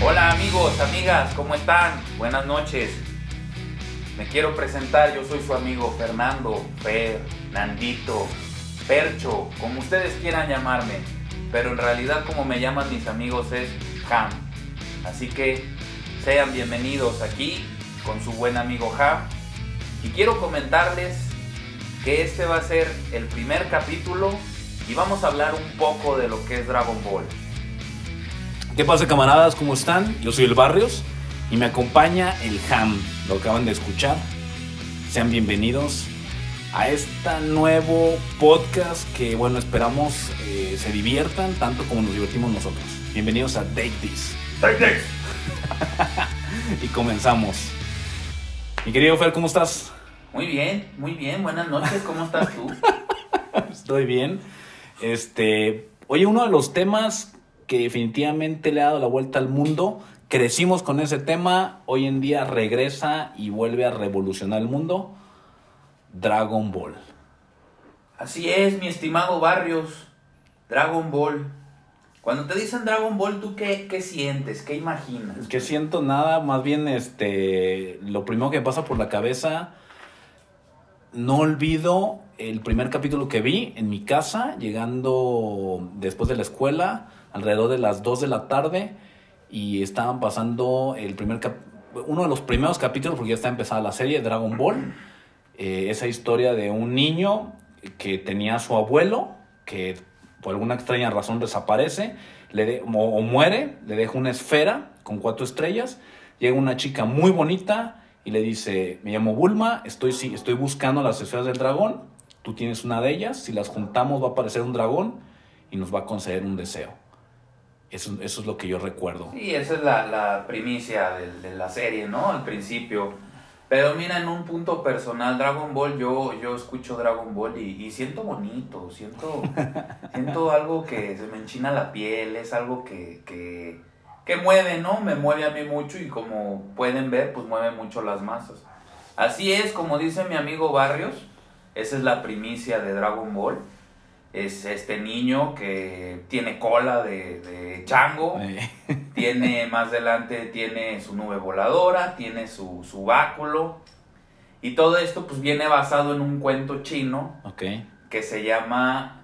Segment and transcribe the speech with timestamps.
[0.00, 2.00] Hola amigos, amigas, ¿cómo están?
[2.18, 2.92] Buenas noches.
[4.16, 8.28] Me quiero presentar, yo soy su amigo Fernando, Fer, Nandito,
[8.86, 11.00] Percho, como ustedes quieran llamarme,
[11.50, 13.70] pero en realidad como me llaman mis amigos es
[14.08, 14.30] Ham.
[15.04, 15.64] Así que
[16.24, 17.66] sean bienvenidos aquí
[18.06, 19.28] con su buen amigo Ham.
[20.04, 21.18] Y quiero comentarles
[22.04, 24.30] que este va a ser el primer capítulo
[24.88, 27.24] y vamos a hablar un poco de lo que es Dragon Ball.
[28.78, 29.56] ¿Qué pasa camaradas?
[29.56, 30.16] ¿Cómo están?
[30.20, 31.02] Yo soy el Barrios
[31.50, 32.96] y me acompaña el Ham.
[33.28, 34.16] Lo acaban de escuchar.
[35.10, 36.06] Sean bienvenidos
[36.72, 42.84] a este nuevo podcast que, bueno, esperamos eh, se diviertan tanto como nos divertimos nosotros.
[43.14, 44.36] Bienvenidos a Take This.
[44.60, 45.02] Take This.
[46.84, 47.72] y comenzamos.
[48.86, 49.90] Mi querido Fer, ¿cómo estás?
[50.32, 51.42] Muy bien, muy bien.
[51.42, 52.00] Buenas noches.
[52.06, 52.72] ¿Cómo estás tú?
[53.72, 54.38] Estoy bien.
[55.02, 57.34] Este, oye, uno de los temas
[57.68, 62.20] que definitivamente le ha dado la vuelta al mundo, crecimos con ese tema, hoy en
[62.20, 65.14] día regresa y vuelve a revolucionar el mundo,
[66.12, 66.94] Dragon Ball.
[68.16, 70.08] Así es, mi estimado Barrios,
[70.68, 71.52] Dragon Ball.
[72.22, 74.62] Cuando te dicen Dragon Ball, ¿tú qué, qué sientes?
[74.62, 75.46] ¿Qué imaginas?
[75.46, 79.74] Que siento nada, más bien este, lo primero que pasa por la cabeza,
[81.12, 87.08] no olvido el primer capítulo que vi en mi casa, llegando después de la escuela,
[87.32, 88.96] alrededor de las 2 de la tarde,
[89.50, 91.40] y estaban pasando el primer
[92.06, 94.94] uno de los primeros capítulos, porque ya está empezada la serie, Dragon Ball,
[95.56, 97.54] eh, esa historia de un niño
[97.96, 99.30] que tenía a su abuelo,
[99.64, 99.96] que
[100.42, 102.14] por alguna extraña razón desaparece,
[102.50, 106.00] le o, o muere, le deja una esfera con cuatro estrellas,
[106.38, 111.18] llega una chica muy bonita, y le dice, me llamo Bulma, estoy, estoy buscando las
[111.22, 112.02] esferas del dragón,
[112.42, 115.20] tú tienes una de ellas, si las juntamos va a aparecer un dragón
[115.70, 116.92] y nos va a conceder un deseo.
[117.90, 119.30] Eso, eso es lo que yo recuerdo.
[119.32, 122.30] Sí, esa es la, la primicia de, de, la serie, ¿no?
[122.30, 123.14] Al principio.
[123.68, 127.90] Pero mira, en un punto personal, Dragon Ball, yo, yo escucho Dragon Ball y, y
[127.90, 129.42] siento bonito, siento,
[130.12, 133.80] siento algo que se me enchina la piel, es algo que, que,
[134.24, 135.00] que mueve, ¿no?
[135.00, 138.62] Me mueve a mí mucho y como pueden ver, pues mueve mucho las masas.
[139.16, 141.14] Así es, como dice mi amigo Barrios,
[141.74, 143.58] esa es la primicia de Dragon Ball.
[144.32, 148.38] Es este niño que tiene cola de, de chango,
[149.14, 153.80] tiene más adelante, tiene su nube voladora, tiene su, su báculo.
[154.60, 157.88] Y todo esto pues viene basado en un cuento chino okay.
[158.10, 159.22] que se llama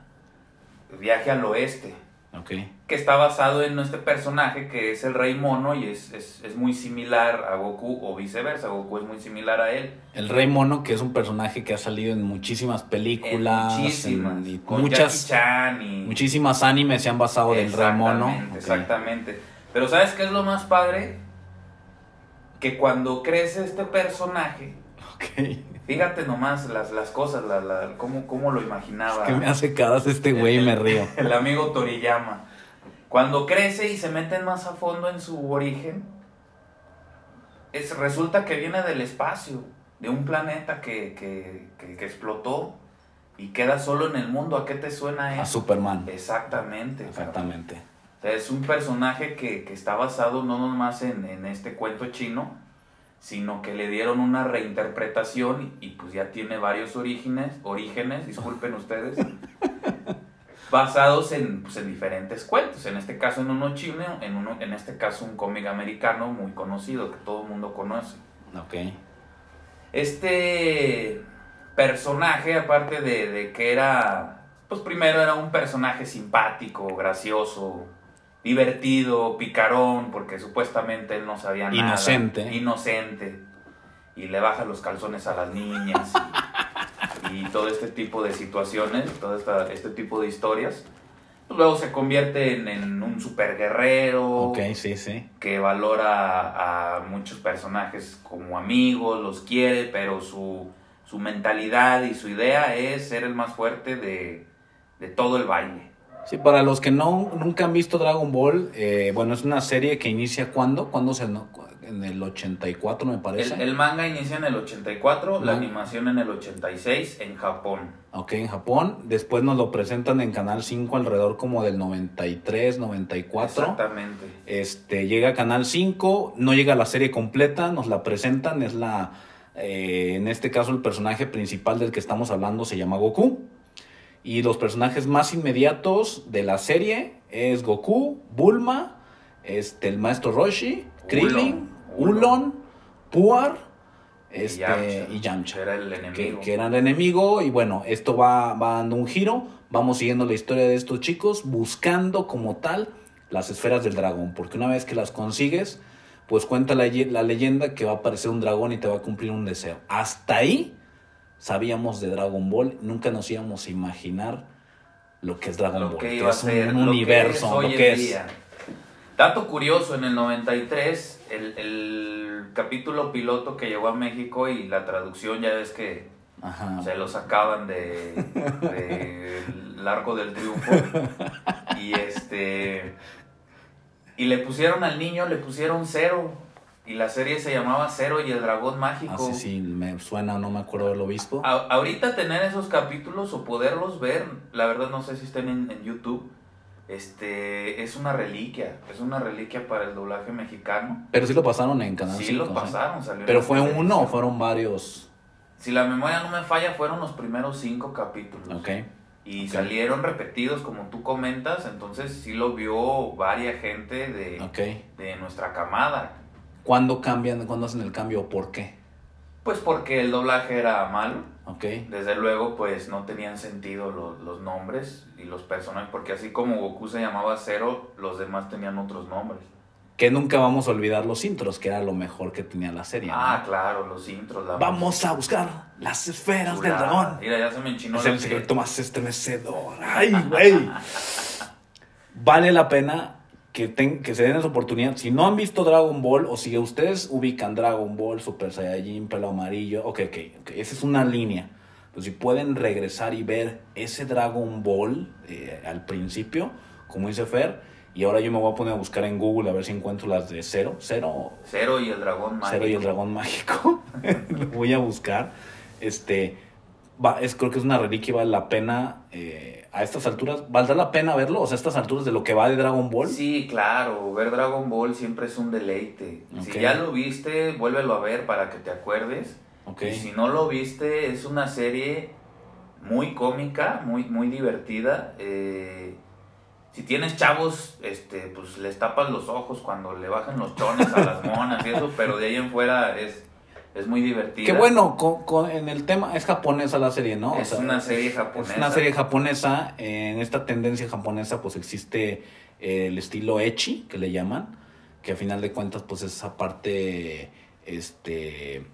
[0.99, 2.04] Viaje al Oeste.
[2.41, 2.71] Okay.
[2.89, 6.57] Que está basado en este personaje que es el Rey Mono y es, es, es,
[6.57, 8.69] muy similar a Goku o viceversa.
[8.69, 9.95] Goku es muy similar a él.
[10.15, 13.75] El Rey Mono, que es un personaje que ha salido en muchísimas películas.
[13.75, 14.47] En muchísimas.
[14.47, 16.05] En, con muchas, Chan y...
[16.05, 18.27] Muchísimas animes se han basado del Rey Mono.
[18.27, 18.57] Okay.
[18.57, 19.41] Exactamente.
[19.73, 21.19] Pero ¿sabes qué es lo más padre?
[22.59, 24.75] Que cuando crece este personaje...
[25.15, 25.65] Okay.
[25.87, 29.25] Fíjate nomás las, las cosas, la, la, cómo, cómo lo imaginaba.
[29.25, 31.07] Es que me hace caras este güey y me río.
[31.17, 32.45] El amigo Toriyama.
[33.11, 36.05] Cuando crece y se meten más a fondo en su origen,
[37.73, 39.63] es, resulta que viene del espacio,
[40.01, 42.75] de un planeta que, que, que, que, explotó
[43.37, 44.57] y queda solo en el mundo.
[44.57, 45.43] ¿A qué te suena eso?
[45.43, 46.07] A Superman.
[46.09, 47.07] Exactamente.
[47.07, 47.75] Exactamente.
[48.19, 52.07] O sea, es un personaje que, que está basado no nomás en, en este cuento
[52.07, 52.57] chino,
[53.25, 59.17] sino que le dieron una reinterpretación y pues ya tiene varios orígenes, orígenes, disculpen ustedes,
[60.71, 64.75] basados en, pues, en diferentes cuentos, en este caso en uno chino, en, uno, en
[64.75, 68.17] este caso un cómic americano muy conocido que todo el mundo conoce.
[68.55, 68.93] Ok.
[69.95, 71.23] Este
[71.75, 77.87] personaje, aparte de, de que era, pues primero era un personaje simpático, gracioso,
[78.45, 81.89] divertido, picarón, porque supuestamente él no sabía nada.
[81.89, 82.55] Inocente.
[82.55, 83.41] Inocente.
[84.15, 86.13] Y le baja los calzones a las niñas.
[87.33, 90.85] Y, y todo este tipo de situaciones, todo esta, este tipo de historias.
[91.49, 94.27] Luego se convierte en, en un super guerrero.
[94.27, 95.29] Ok, sí, sí.
[95.41, 100.71] Que valora a, a, muchos personajes como amigos, los quiere, pero su,
[101.05, 104.47] su mentalidad y su idea es ser el más fuerte de,
[105.01, 105.94] de todo el baile.
[106.27, 109.99] Sí, para los que no nunca han visto Dragon Ball, eh, bueno, es una serie
[109.99, 110.91] que inicia cuándo?
[110.91, 111.49] ¿Cuándo se no?
[111.83, 113.55] En el 84 me parece.
[113.55, 117.91] El, el, manga inicia en el 84, la animación en el 86 en Japón.
[118.13, 119.01] Ok, en Japón.
[119.05, 123.63] Después nos lo presentan en Canal 5 alrededor como del 93, 94.
[123.63, 124.25] Exactamente.
[124.47, 129.13] Este, llega a Canal 5, no llega la serie completa, nos la presentan, es la...
[129.57, 133.43] Eh, en este caso el personaje principal del que estamos hablando se llama Goku.
[134.25, 138.97] Y los personajes más inmediatos de la serie es Goku, Bulma,
[139.45, 142.17] este, el maestro Roshi, Krillin, Ulon.
[142.17, 142.55] Ulon,
[143.11, 143.59] Puar
[144.33, 145.07] Y este, Yamcha.
[145.15, 145.63] y Yamcha.
[145.63, 146.41] Era el que, enemigo.
[146.41, 150.33] que era el enemigo y bueno, esto va, va dando un giro, vamos siguiendo la
[150.33, 152.89] historia de estos chicos, buscando como tal
[153.31, 155.81] las esferas del dragón, porque una vez que las consigues,
[156.27, 159.01] pues cuenta la, la leyenda que va a aparecer un dragón y te va a
[159.01, 159.77] cumplir un deseo.
[159.89, 160.75] Hasta ahí
[161.39, 164.47] sabíamos de Dragon Ball, nunca nos íbamos a imaginar
[165.21, 167.71] lo que es Dragon lo Ball, que es ser, un lo universo, que es hoy
[167.73, 167.99] lo que es...
[167.99, 168.27] día.
[169.17, 174.85] Dato curioso, en el 93, el, el capítulo piloto que llegó a México y la
[174.85, 176.09] traducción, ya ves que
[176.43, 176.83] Ajá.
[176.83, 178.25] se lo sacaban de,
[178.61, 179.43] de
[179.85, 180.73] el arco del triunfo.
[181.81, 182.95] Y este.
[184.17, 186.33] Y le pusieron al niño, le pusieron cero.
[186.87, 189.15] Y la serie se llamaba Cero y el dragón mágico.
[189.15, 191.41] Así sí, me suena, no me acuerdo del obispo.
[191.45, 195.71] A- ahorita tener esos capítulos o poderlos ver, la verdad no sé si estén en,
[195.71, 196.31] en YouTube.
[196.87, 201.07] Este es una reliquia, es una reliquia para el doblaje mexicano.
[201.11, 202.45] Pero sí lo pasaron en Canal Sí 5.
[202.45, 205.11] lo pasaron, en Pero fue uno o fueron varios.
[205.57, 208.47] Si la memoria no me falla, fueron los primeros cinco capítulos.
[208.51, 208.69] Ok.
[209.25, 209.53] Y Ok.
[209.55, 214.59] salieron repetidos, como tú comentas, entonces sí lo vio varia gente de, Ok.
[214.99, 216.19] de nuestra camada.
[216.65, 217.47] ¿Cuándo cambian?
[217.47, 218.29] ¿Cuándo hacen el cambio?
[218.29, 218.75] ¿Por qué?
[219.43, 221.65] Pues porque el doblaje era malo, Ok.
[221.91, 226.57] desde luego pues no tenían sentido los, los nombres y los personajes, porque así como
[226.57, 229.41] Goku se llamaba Zero, los demás tenían otros nombres.
[229.99, 233.11] Que nunca vamos a olvidar los intros, que era lo mejor que tenía la serie.
[233.11, 233.15] ¿no?
[233.17, 234.45] Ah, claro, los intros.
[234.45, 237.19] La Vamos a buscar las esferas del dragón.
[237.21, 239.75] Mira, ya se me enchinó Es el secreto más estremecedor.
[239.81, 240.69] ¡Ay, güey!
[242.15, 243.17] vale la pena
[243.55, 244.97] que, ten- que se den esa oportunidad.
[244.97, 249.29] Si no han visto Dragon Ball, o si ustedes ubican Dragon Ball, Super Saiyajin, pelo
[249.31, 251.49] amarillo, ok, ok, ok, esa es una línea.
[251.93, 256.51] Pero si pueden regresar y ver ese Dragon Ball eh, al principio,
[256.89, 257.61] como dice Fer,
[257.95, 260.09] y ahora yo me voy a poner a buscar en Google a ver si encuentro
[260.09, 262.51] las de cero, cero, Cero y el dragón mágico.
[262.51, 263.85] Cero y el dragón mágico.
[264.31, 265.31] Lo voy a buscar.
[265.81, 266.37] Este,
[267.05, 270.51] va, es, creo que es una reliquia y vale la pena eh, a estas alturas.
[270.51, 271.41] ¿Valdrá la pena verlo?
[271.41, 273.09] O sea, a estas alturas de lo que va de Dragon Ball.
[273.09, 276.27] Sí, claro, ver Dragon Ball siempre es un deleite.
[276.41, 279.39] Si ya lo viste, vuélvelo a ver para que te acuerdes.
[279.81, 282.11] Y si no lo viste, es una serie
[282.83, 285.15] muy cómica, muy, muy divertida.
[285.19, 285.97] Eh,
[286.73, 291.05] si tienes chavos, este, pues les tapas los ojos cuando le bajan los chones a
[291.05, 293.25] las monas y eso, pero de ahí en fuera es,
[293.75, 294.47] es muy divertida.
[294.47, 297.33] Qué bueno, con- con- en el tema es japonesa la serie, ¿no?
[297.33, 298.53] O Es sea, una serie japonesa.
[298.53, 299.75] Es una serie japonesa.
[299.79, 302.23] En esta tendencia japonesa, pues existe
[302.61, 304.57] el estilo echi, que le llaman,
[305.03, 307.31] que a final de cuentas, pues es esa parte,
[307.67, 308.65] este,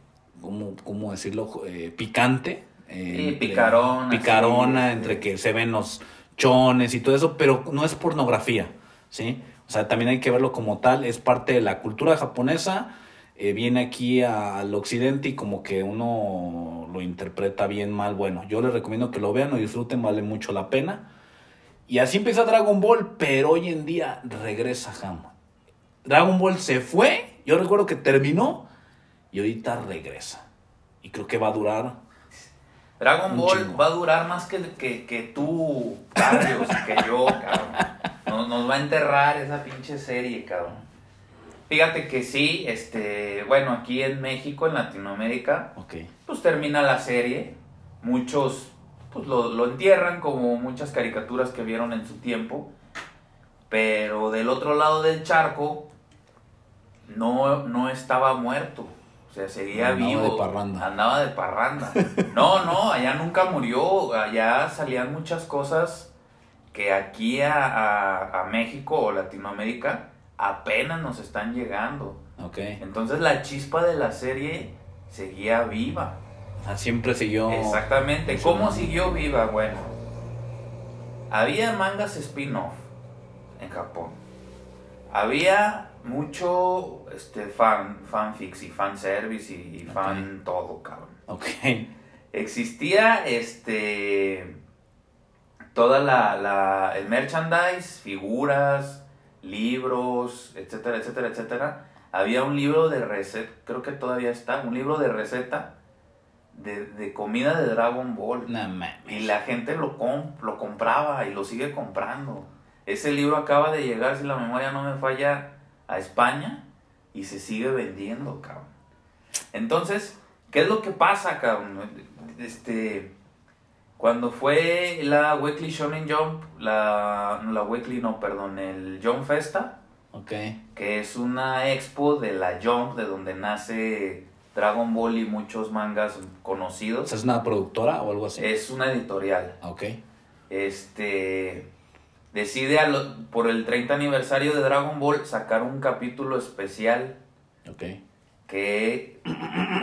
[0.40, 1.62] ¿cómo, cómo decirlo?
[1.66, 2.64] Eh, picante.
[2.88, 5.20] eh, Sí, picarona, Picarona, sí, entre sí.
[5.20, 6.00] que se ven los
[6.36, 8.66] chones y todo eso, pero no es pornografía,
[9.10, 9.42] ¿sí?
[9.68, 12.96] O sea, también hay que verlo como tal, es parte de la cultura japonesa,
[13.42, 18.14] eh, viene aquí al occidente y como que uno lo interpreta bien mal.
[18.14, 21.10] Bueno, yo les recomiendo que lo vean, lo disfruten, vale mucho la pena.
[21.88, 25.22] Y así empieza Dragon Ball, pero hoy en día regresa Ham.
[26.04, 28.68] Dragon Ball se fue, yo recuerdo que terminó
[29.32, 30.46] y ahorita regresa.
[31.00, 31.94] Y creo que va a durar.
[32.98, 33.78] Dragon Ball chingo.
[33.78, 37.70] va a durar más que, que, que tú, Carlos, que yo, cabrón.
[38.26, 40.89] Nos, nos va a enterrar esa pinche serie, cabrón.
[41.70, 45.72] Fíjate que sí, este, bueno, aquí en México, en Latinoamérica,
[46.26, 47.54] pues termina la serie.
[48.02, 48.72] Muchos,
[49.12, 52.72] pues lo, lo entierran como muchas caricaturas que vieron en su tiempo.
[53.68, 55.88] Pero del otro lado del charco,
[57.14, 58.86] no, no estaba muerto.
[59.30, 60.22] O sea, seguía Andaba vivo.
[60.22, 60.86] de parranda.
[60.86, 61.92] Andaba de parranda.
[62.34, 64.12] No, no, allá nunca murió.
[64.12, 66.12] Allá salían muchas cosas
[66.72, 70.08] que aquí a, a- a México o Latinoamérica
[70.40, 72.18] apenas nos están llegando.
[72.42, 72.58] Ok.
[72.58, 74.70] Entonces la chispa de la serie
[75.10, 76.14] seguía viva.
[76.66, 77.50] Ah, siempre siguió.
[77.50, 78.38] Exactamente.
[78.42, 79.46] ¿Cómo siguió viva?
[79.46, 79.78] Bueno,
[81.30, 82.72] había mangas spin-off
[83.60, 84.10] en Japón.
[85.12, 91.08] Había mucho este, fan, fanfics y fanservice y, y fan todo, cabrón.
[91.26, 91.44] Ok.
[92.32, 94.56] Existía este
[95.74, 98.99] toda la, la el merchandise, figuras,
[99.42, 101.86] libros, etcétera, etcétera, etcétera.
[102.12, 105.74] Había un libro de receta, creo que todavía está, un libro de receta
[106.54, 108.50] de, de comida de Dragon Ball.
[108.50, 108.84] No.
[109.08, 112.44] Y la gente lo, com- lo compraba y lo sigue comprando.
[112.86, 115.52] Ese libro acaba de llegar, si la memoria no me falla,
[115.86, 116.64] a España
[117.14, 118.64] y se sigue vendiendo, cabrón.
[119.52, 120.18] Entonces,
[120.50, 121.80] ¿qué es lo que pasa, cabrón?
[122.38, 123.12] Este,
[124.00, 129.80] cuando fue la Weekly Shonen Jump, la, no, la Weekly no, perdón, el Jump Festa,
[130.12, 130.32] Ok.
[130.74, 136.18] que es una expo de la Jump, de donde nace Dragon Ball y muchos mangas
[136.42, 137.12] conocidos.
[137.12, 138.42] ¿Es una productora o algo así?
[138.42, 139.56] Es una editorial.
[139.62, 139.82] Ok.
[140.48, 141.68] Este
[142.32, 147.16] decide a lo- por el 30 aniversario de Dragon Ball sacar un capítulo especial
[147.70, 147.82] Ok.
[148.50, 149.20] Que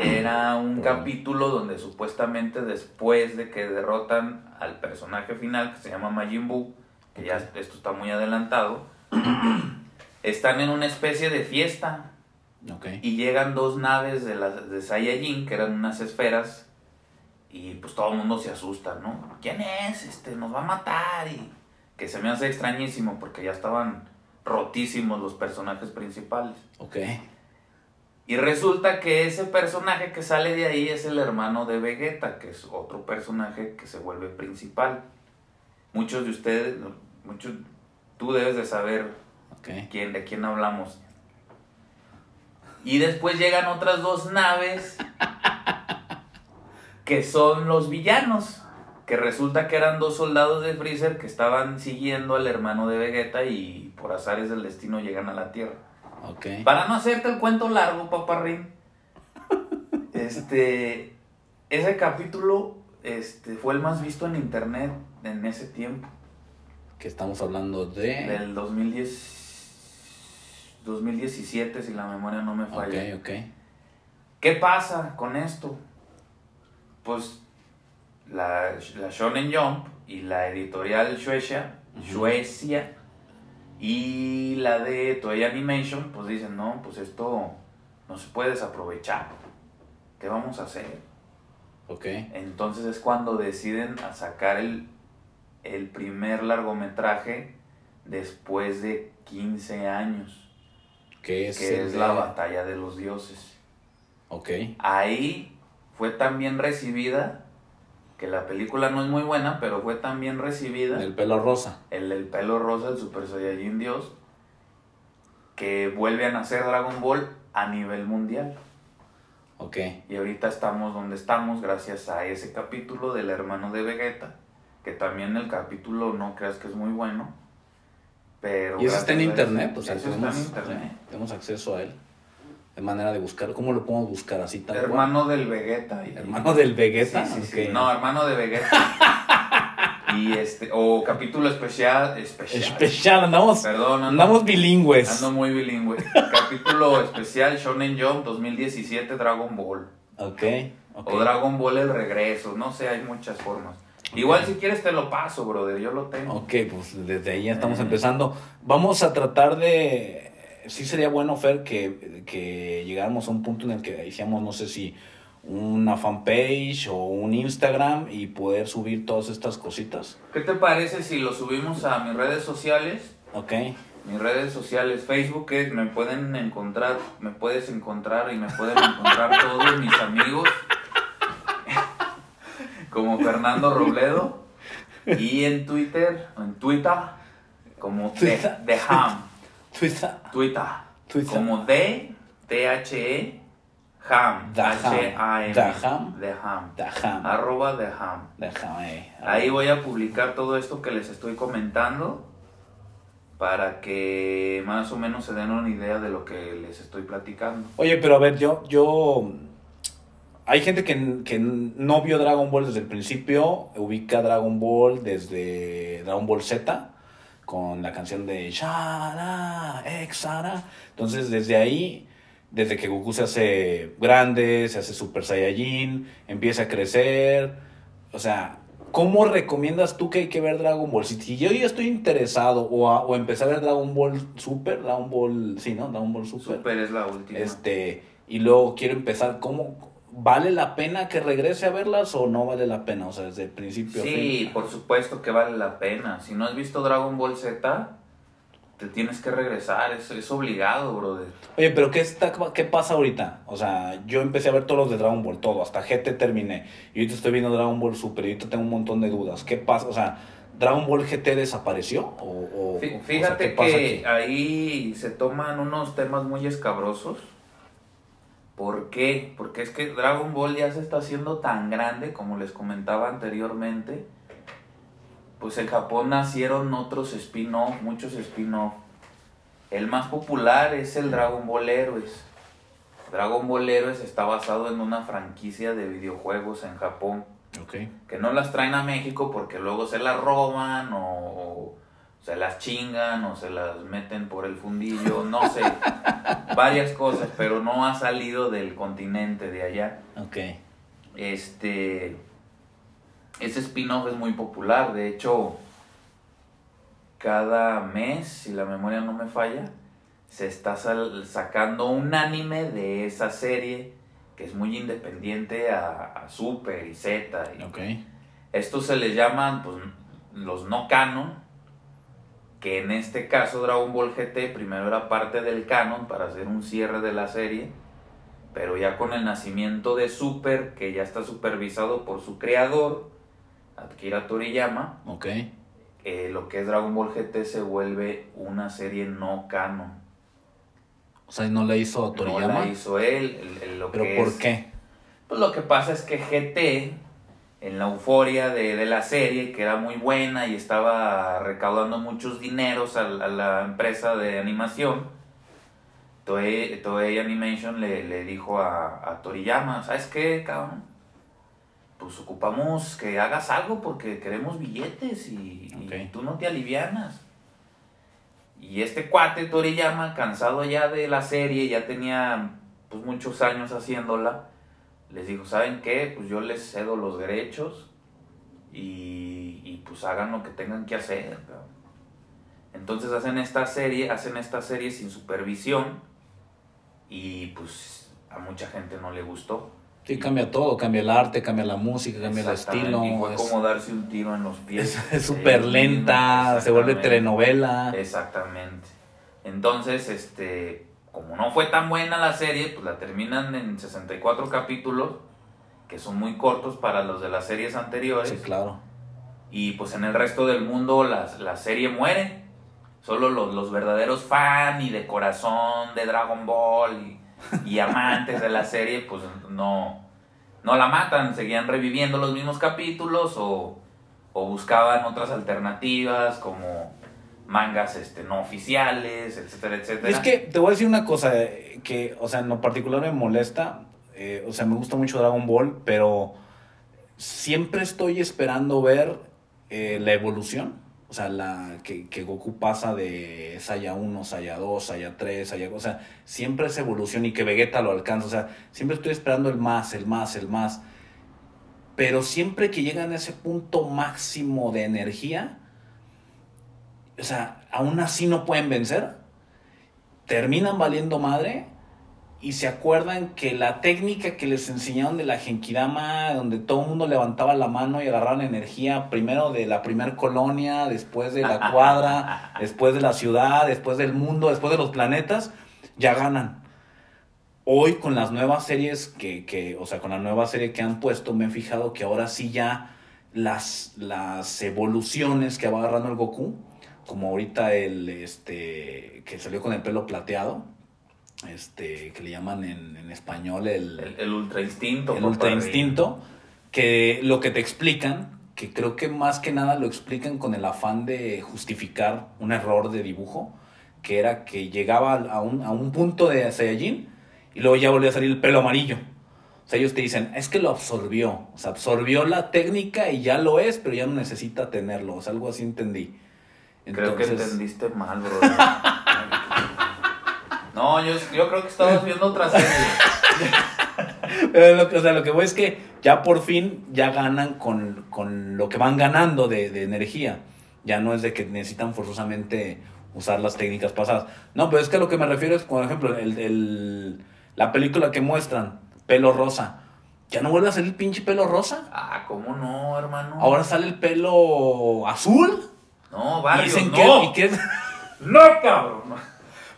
[0.01, 6.09] era un capítulo donde supuestamente después de que derrotan al personaje final que se llama
[6.09, 6.75] Majin Buu,
[7.15, 8.85] que ya esto está muy adelantado,
[10.21, 12.11] están en una especie de fiesta
[12.69, 12.87] Ok.
[13.01, 16.67] y llegan dos naves de las de Saiyajin que eran unas esferas
[17.49, 19.37] y pues todo el mundo se asusta, ¿no?
[19.41, 20.03] ¿Quién es?
[20.03, 21.49] Este nos va a matar y
[21.95, 24.09] que se me hace extrañísimo porque ya estaban
[24.43, 26.57] rotísimos los personajes principales.
[26.79, 26.97] Ok.
[28.27, 32.49] Y resulta que ese personaje que sale de ahí es el hermano de Vegeta, que
[32.49, 35.03] es otro personaje que se vuelve principal.
[35.93, 36.75] Muchos de ustedes,
[37.23, 37.53] muchos,
[38.17, 39.13] tú debes de saber
[39.61, 40.99] quién, de quién hablamos.
[42.83, 44.97] Y después llegan otras dos naves
[47.05, 48.61] que son los villanos.
[49.05, 53.45] Que resulta que eran dos soldados de Freezer que estaban siguiendo al hermano de Vegeta
[53.45, 55.86] y por azares del destino llegan a la Tierra.
[56.25, 56.45] Ok.
[56.63, 58.67] Para no hacerte el cuento largo, paparrín,
[60.13, 61.15] este,
[61.69, 64.91] ese capítulo este, fue el más visto en internet
[65.23, 66.07] en ese tiempo,
[66.99, 68.25] Que estamos hablando de.
[68.27, 73.15] del 2010, 2017, si la memoria no me falla.
[73.15, 73.29] ok.
[74.39, 75.77] ¿Qué pasa con esto?
[77.03, 77.41] Pues
[78.31, 82.05] la, la Shonen Jump y la editorial Shueisha, Ujú.
[82.19, 82.91] Shueisha
[83.79, 87.51] y la de Toei Animation, pues dicen, no, pues esto
[88.09, 89.27] no se puede desaprovechar.
[90.19, 90.85] ¿Qué vamos a hacer?
[91.87, 92.05] Ok.
[92.05, 94.87] Entonces es cuando deciden a sacar el,
[95.63, 97.55] el primer largometraje
[98.05, 100.49] después de 15 años,
[101.21, 101.59] Que es.
[101.59, 103.53] que es de- la batalla de los dioses.
[104.29, 104.49] Ok.
[104.79, 105.55] Ahí
[105.97, 107.45] fue tan bien recibida,
[108.17, 111.81] que la película no es muy buena, pero fue tan bien recibida, El pelo rosa.
[111.91, 114.13] el, el pelo rosa, el Super Saiyajin Dios,
[115.55, 118.55] que vuelve a nacer Dragon Ball a nivel mundial.
[119.59, 119.77] Ok.
[120.09, 124.35] Y ahorita estamos donde estamos gracias a ese capítulo del hermano de Vegeta,
[124.83, 127.33] que también el capítulo no creas que es muy bueno,
[128.41, 128.79] pero...
[128.81, 130.79] Y eso está en internet, eso- o sea, tenemos, en internet.
[130.91, 131.93] sí, tenemos acceso a él.
[132.77, 133.51] De manera de buscar.
[133.53, 134.85] ¿Cómo lo podemos buscar así tal cual?
[134.85, 136.03] Hermano del Vegeta.
[136.07, 137.25] y- Hermano del Vegeta.
[137.25, 137.63] Sí, sí, sí.
[137.65, 137.73] Ok.
[137.73, 138.69] No, hermano de Vegeta.
[140.15, 142.61] y este, o capítulo especial, especial.
[142.63, 145.09] Especial, andamos, Perdón, ando, andamos bilingües.
[145.09, 145.97] ando muy bilingüe.
[146.31, 149.87] capítulo especial Shonen Jump 2017 Dragon Ball.
[150.17, 150.43] Ok.
[150.93, 151.13] ok.
[151.13, 153.75] O Dragon Ball el regreso, no sé, hay muchas formas.
[154.15, 156.33] Igual si quieres te lo paso, brother, yo lo tengo.
[156.35, 157.81] Ok, pues desde ahí ya estamos Eh.
[157.81, 158.37] empezando.
[158.61, 160.26] Vamos a tratar de...
[160.67, 164.51] Sí sería bueno, Fer, que, que llegáramos a un punto en el que hiciéramos, no
[164.51, 164.95] sé si
[165.47, 170.19] una fanpage o un Instagram y poder subir todas estas cositas.
[170.33, 173.15] ¿Qué te parece si lo subimos a mis redes sociales?
[173.33, 173.53] Ok.
[174.05, 179.31] Mis redes sociales, Facebook, que me pueden encontrar, me puedes encontrar y me pueden encontrar
[179.41, 180.49] todos mis amigos,
[182.89, 184.45] como Fernando Robledo,
[185.05, 186.93] y en Twitter, en Twitter,
[187.79, 188.57] como Twitter.
[188.65, 189.26] de Ham,
[189.77, 190.09] Twitter.
[190.31, 190.63] Twitter,
[191.07, 191.33] Twitter.
[191.33, 192.13] como de,
[192.47, 193.39] T-H-E,
[194.09, 194.93] Ham, Da Ham.
[194.93, 196.19] H-A-M, Da Ham.
[196.19, 198.27] de Ham, arroba de Ham.
[198.37, 199.11] Déjame.
[199.21, 202.25] Ahí voy a publicar todo esto que les estoy comentando
[203.37, 207.67] para que más o menos se den una idea de lo que les estoy platicando.
[207.77, 209.31] Oye, pero a ver, yo, yo,
[210.45, 216.01] hay gente que, que no vio Dragon Ball desde el principio, ubica Dragon Ball desde
[216.03, 216.89] Dragon Ball Z,
[217.47, 220.63] con la canción de Shara, Exara.
[220.89, 222.05] Entonces, desde ahí,
[222.51, 227.53] desde que Goku se hace grande, se hace Super Saiyajin, empieza a crecer,
[228.11, 228.57] o sea,
[228.91, 231.05] ¿cómo recomiendas tú que hay que ver Dragon Ball?
[231.05, 235.09] Si, yo ya estoy interesado o, a- o empecé a ver Dragon Ball Super, Dragon
[235.09, 235.87] Ball, sí, ¿no?
[235.87, 236.57] Dragon Ball Super.
[236.57, 237.39] Super es la última.
[237.39, 239.86] Este, y luego quiero empezar, ¿cómo
[240.19, 243.07] vale la pena que regrese a verlas o no vale la pena?
[243.07, 244.53] O sea, desde el principio Sí, fin.
[244.53, 246.19] por supuesto que vale la pena.
[246.19, 247.89] Si no has visto Dragon Ball Z,
[248.77, 249.91] te tienes que regresar.
[249.93, 251.27] Es, es obligado, brother.
[251.57, 253.41] Oye, pero ¿qué, está, ¿qué pasa ahorita?
[253.45, 256.65] O sea, yo empecé a ver todos los de Dragon Ball, todo, hasta GT terminé.
[256.93, 259.43] Y ahorita estoy viendo Dragon Ball Super y ahorita tengo un montón de dudas.
[259.43, 259.87] ¿Qué pasa?
[259.87, 260.17] O sea,
[260.59, 262.01] ¿Dragon Ball GT desapareció?
[262.19, 266.45] ¿O, o- Fí- o sea, Fíjate ¿qué pasa que ahí se toman unos temas muy
[266.47, 267.17] escabrosos.
[268.57, 269.35] ¿Por qué?
[269.37, 274.07] Porque es que Dragon Ball ya se está haciendo tan grande, como les comentaba anteriormente.
[275.39, 278.73] Pues en Japón nacieron otros spin-off, muchos spin-off.
[279.69, 282.23] El más popular es el Dragon Ball Heroes.
[283.11, 287.25] Dragon Ball Heroes está basado en una franquicia de videojuegos en Japón.
[287.61, 287.75] Ok.
[288.07, 291.46] Que no las traen a México porque luego se las roban o
[292.27, 295.61] se las chingan o se las meten por el fundillo, no sé.
[296.57, 299.99] varias cosas, pero no ha salido del continente de allá.
[300.17, 300.35] Ok.
[301.15, 302.17] Este.
[303.39, 304.91] Ese spin-off es muy popular.
[304.91, 305.55] De hecho,
[307.17, 309.71] cada mes, si la memoria no me falla,
[310.27, 313.93] se está sal- sacando un anime de esa serie
[314.35, 317.53] que es muy independiente a, a Super y Z.
[317.57, 317.79] Y Ok.
[318.51, 319.77] Estos se les llaman pues,
[320.33, 321.46] los no canon,
[322.59, 326.63] que en este caso Dragon Ball GT primero era parte del canon para hacer un
[326.63, 327.69] cierre de la serie,
[328.53, 333.09] pero ya con el nacimiento de Super, que ya está supervisado por su creador,
[333.75, 335.27] Akira Toriyama, Ok.
[336.03, 339.91] eh, lo que es Dragon Ball GT se vuelve una serie no canon.
[341.27, 342.61] O sea, no le hizo No Toriyama.
[342.61, 344.67] la hizo él, el- el- lo ¿Pero que por es- qué?
[345.27, 346.93] Pues lo que pasa es que GT,
[347.61, 352.39] en la euforia de, de la serie, que era muy buena y estaba recaudando muchos
[352.39, 355.07] dineros a, la- a la empresa de animación,
[356.25, 360.83] Toei, Toei Animation le, le dijo a, a Toriyama, ¿sabes qué, cabrón?
[361.97, 367.21] Pues ocupamos que hagas algo porque queremos billetes y, y tú no te alivianas.
[368.59, 372.51] Y este cuate Toriyama, cansado ya de la serie, ya tenía
[372.89, 374.45] pues muchos años haciéndola,
[375.11, 376.13] les dijo, ¿saben qué?
[376.15, 377.89] Pues yo les cedo los derechos
[378.73, 381.37] y, y, pues hagan lo que tengan que hacer.
[381.47, 381.65] cabrón".
[382.73, 386.01] Entonces hacen esta serie, hacen esta serie sin supervisión
[387.09, 389.71] y pues a mucha gente no le gustó.
[390.03, 390.77] Sí, cambia todo.
[390.77, 393.03] Cambia el arte, cambia la música, cambia el estilo.
[393.03, 394.97] Y fue es- como darse un tiro en los pies.
[395.11, 397.93] Es súper lenta, se vuelve telenovela.
[397.95, 398.87] Exactamente.
[399.43, 400.85] Entonces, este,
[401.17, 405.13] como no fue tan buena la serie, pues la terminan en 64 capítulos,
[405.87, 408.29] que son muy cortos para los de las series anteriores.
[408.29, 408.77] Sí, claro.
[409.49, 412.45] Y pues en el resto del mundo la, la serie muere.
[413.01, 417.19] Solo los, los verdaderos fan y de corazón de Dragon Ball y,
[417.65, 420.05] y amantes de la serie, pues no,
[420.61, 421.33] no la matan.
[421.33, 423.79] Seguían reviviendo los mismos capítulos o,
[424.33, 426.93] o buscaban otras alternativas como
[427.47, 430.09] mangas este, no oficiales, etcétera, etcétera.
[430.09, 433.01] Es que te voy a decir una cosa eh, que, o sea, en lo particular
[433.01, 433.85] me molesta.
[434.15, 436.33] eh, o sea, me gusta mucho Dragon Ball, pero
[437.17, 439.19] siempre estoy esperando ver
[439.69, 440.85] eh, la evolución.
[441.09, 445.69] O sea, la que, que Goku pasa de Saya 1, Saya 2, Saya 3, Saya...
[445.73, 448.27] O sea, siempre esa evolución y que Vegeta lo alcanza.
[448.27, 450.81] O sea, siempre estoy esperando el más, el más, el más.
[451.95, 455.56] Pero siempre que llegan a ese punto máximo de energía,
[457.19, 459.15] o sea, aún así no pueden vencer.
[460.25, 461.67] Terminan valiendo madre
[462.39, 466.89] y se acuerdan que la técnica que les enseñaron de la Genkidama, donde todo el
[466.89, 471.71] mundo levantaba la mano y agarraban energía, primero de la primer colonia, después de la
[471.71, 475.51] cuadra, después de la ciudad, después del mundo, después de los planetas,
[475.97, 476.63] ya ganan.
[477.65, 480.99] Hoy con las nuevas series que, que, o sea, con la nueva serie que han
[480.99, 482.95] puesto, me he fijado que ahora sí ya
[483.33, 486.55] las, las evoluciones que va agarrando el Goku,
[487.07, 490.65] como ahorita el este que salió con el pelo plateado,
[491.47, 495.17] este que le llaman en, en español el, el, el ultra instinto.
[495.17, 496.19] el ultra instinto,
[496.71, 500.65] que lo que te explican, que creo que más que nada lo explican con el
[500.65, 503.53] afán de justificar un error de dibujo,
[504.03, 507.07] que era que llegaba a un, a un punto de Saiyajin
[507.55, 508.97] y luego ya volvía a salir el pelo amarillo.
[509.65, 513.21] O sea, ellos te dicen, es que lo absorbió, o sea, absorbió la técnica y
[513.21, 516.15] ya lo es, pero ya no necesita tenerlo, o sea, algo así entendí.
[516.93, 518.39] Creo que entendiste mal, bro.
[520.75, 522.67] no, yo, yo creo que estabas viendo otra serie.
[524.51, 527.55] Pero lo que, o sea, lo que voy es que ya por fin ya ganan
[527.55, 530.39] con, con lo que van ganando de, de energía.
[530.83, 532.81] Ya no es de que necesitan forzosamente
[533.13, 534.25] usar las técnicas pasadas.
[534.53, 537.71] No, pero es que a lo que me refiero es, por ejemplo, el, el- la
[537.71, 539.79] película que muestran, pelo rosa.
[540.29, 541.89] Ya no vuelve a salir pinche pelo rosa.
[541.91, 543.37] Ah, ¿cómo no, hermano?
[543.41, 545.63] Ahora sale el pelo azul.
[546.11, 546.97] No, Y Barrios, dicen no.
[546.97, 547.59] que, y que es-
[548.21, 549.01] No, cabrón.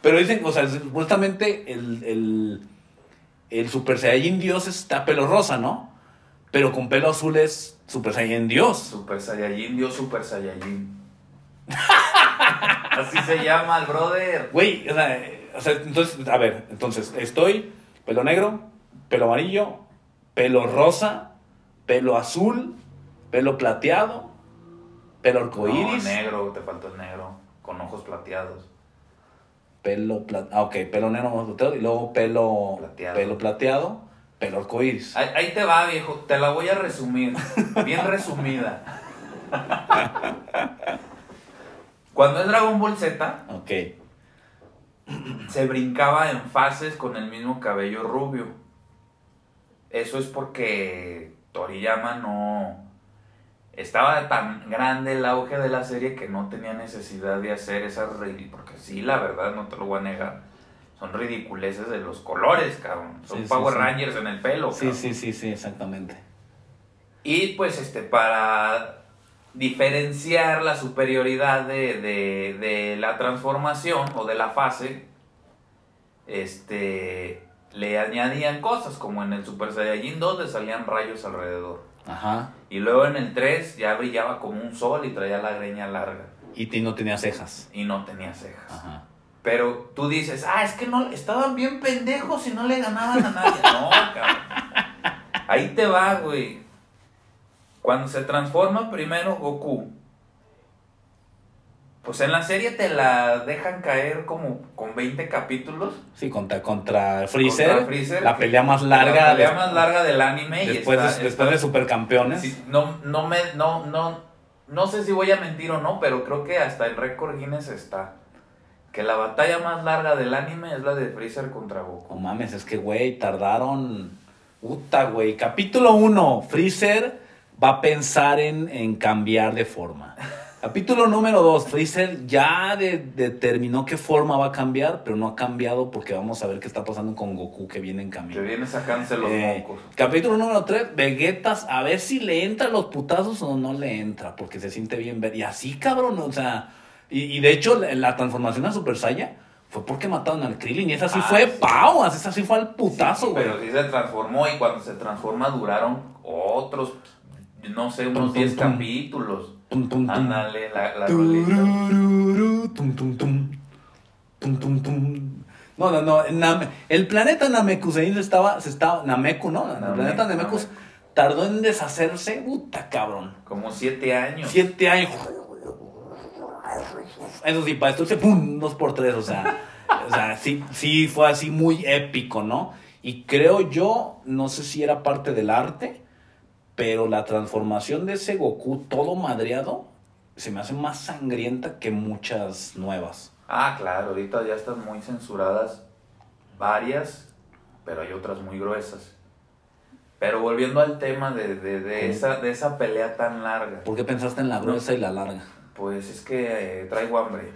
[0.02, 2.62] Pero dicen, o sea, supuestamente el, el,
[3.50, 5.92] el Super Saiyajin Dios está pelo rosa, ¿no?
[6.52, 8.80] Pero con pelo azul es Super Saiyajin Dios.
[8.80, 10.98] Super Saiyajin, Dios Super Saiyajin.
[12.92, 14.50] Así se llama el brother.
[14.52, 15.22] Güey, o sea,
[15.56, 17.72] o sea, entonces, a ver, entonces, estoy
[18.06, 18.62] pelo negro,
[19.10, 19.78] pelo amarillo,
[20.34, 21.32] pelo rosa,
[21.86, 22.76] pelo azul,
[23.32, 24.29] pelo plateado,
[25.22, 26.04] pelo No, arcoíris.
[26.04, 27.32] negro, te faltó el negro.
[27.62, 28.68] Con ojos plateados.
[29.82, 30.50] pelo plateado.
[30.58, 31.76] Ah, ok, pelo negro más plateado.
[31.76, 33.16] Y luego pelo Plateado.
[33.16, 34.02] pelo plateado,
[34.40, 35.16] pelo arcoíris.
[35.16, 36.14] Ahí, ahí te va, viejo.
[36.28, 37.36] Te la voy a resumir.
[37.86, 38.84] Bien resumida.
[42.14, 43.72] Cuando es Dragon Ball Z, Ok.
[45.50, 48.48] se brincaba en fases con el mismo cabello rubio.
[49.90, 52.89] Eso es porque Toriyama no
[53.82, 58.10] estaba tan grande el auge de la serie que no tenía necesidad de hacer esas
[58.52, 60.42] porque sí, la verdad no te lo voy a negar.
[61.00, 63.22] Son ridiculeces de los colores, cabrón.
[63.26, 63.80] Son Sí, sí, Power sí.
[63.80, 64.96] Rangers en el pelo, Sí, cabrón.
[64.98, 66.18] sí, sí, sí, exactamente.
[67.24, 68.98] Y pues este, para
[69.54, 75.06] diferenciar la superioridad de, de- de la transformación o de la fase,
[76.28, 81.89] este, le añadían cosas, como en el Super Saiyajin 2 le salían rayos alrededor.
[82.10, 82.50] Ajá.
[82.70, 86.26] Y luego en el 3 ya brillaba como un sol y traía la greña larga
[86.56, 87.70] Y no tenía cejas.
[87.74, 88.72] y no tenía cejas.
[88.72, 89.04] Ajá.
[89.42, 93.32] Pero tú dices, ah, es que no, estaban bien pendejos y no le ganaban a
[93.32, 93.62] nadie.
[93.64, 94.38] No, cabrón.
[95.48, 96.62] Ahí te va, güey.
[97.82, 99.92] Cuando se transforma primero Goku,
[102.04, 105.94] pues en la serie te la dejan caer como con 20 capítulos.
[106.16, 107.68] Sí, contra, contra Freezer.
[107.70, 109.28] Contra Freezer, la pelea más larga.
[109.28, 110.64] La pelea más larga del anime.
[110.64, 112.42] y después, está- de, está- después de Supercampeones.
[112.42, 114.22] Sí, no, no me, no, no,
[114.68, 117.68] no sé si voy a mentir o no, pero creo que hasta el récord Guinness
[117.68, 118.14] está.
[118.92, 122.16] Que la batalla más larga del anime es la de Freezer contra Goku.
[122.16, 124.18] No mames, es que, güey, tardaron.
[124.62, 125.38] Puta, güey.
[125.38, 126.42] Capítulo 1.
[126.50, 127.20] Freezer
[127.64, 130.16] va a pensar en, en cambiar de forma.
[130.62, 131.68] Capítulo número 2.
[131.70, 136.44] Freezer ya de- determinó qué forma va a cambiar, pero no ha cambiado porque vamos
[136.44, 138.42] a ver qué está pasando con Goku que viene en Que camino.
[138.42, 139.80] viene sacándose los Eh, mocos.
[139.96, 144.36] capítulo número 3, Vegetas, a ver si le entra los putazos o no le entra,
[144.36, 145.34] porque se siente bien ver.
[145.34, 146.72] Y así, cabrón, o sea,
[147.10, 149.38] y, y de hecho la, la transformación a Super Saiyan
[149.70, 151.52] fue porque mataron al Krillin y esa sí Ah, fue sí.
[151.62, 155.48] pau, esa sí fue al putazo, Sí, pero sí se transformó y cuando se transforma
[155.52, 156.94] duraron otros,
[157.70, 158.72] no sé, unos tum, 10 tum.
[158.74, 159.56] capítulos.
[159.70, 160.10] Tum, tum, tum.
[160.10, 161.06] Ándale, la, la.
[161.06, 163.50] Turururu, tum, tum, tum.
[164.40, 165.44] Tum, tum, tum.
[165.78, 166.24] No, no, no.
[166.28, 169.72] Nam- el planeta Namekusein se estaba, se estaba, Nameku, ¿no?
[169.72, 170.72] el planeta Nameku Nameku.
[171.14, 173.36] tardó en deshacerse, puta cabrón.
[173.46, 174.50] Como 7 años.
[174.52, 175.12] Siete años.
[177.46, 179.58] Eso sí, para esto se pum, dos por tres, o sea,
[180.08, 182.74] o sea, sí, sí fue así muy épico, ¿no?
[183.02, 186.02] Y creo yo, no sé si era parte del arte,
[186.80, 189.90] pero la transformación de ese Goku todo madreado
[190.38, 193.34] se me hace más sangrienta que muchas nuevas.
[193.50, 195.84] Ah, claro, ahorita ya están muy censuradas
[196.58, 197.28] varias,
[197.84, 199.14] pero hay otras muy gruesas.
[200.20, 204.06] Pero volviendo al tema de, de, de esa, de esa pelea tan larga, ¿Por qué
[204.06, 205.44] pensaste en la gruesa y la larga?
[205.74, 207.44] pues es que eh, traigo hambre.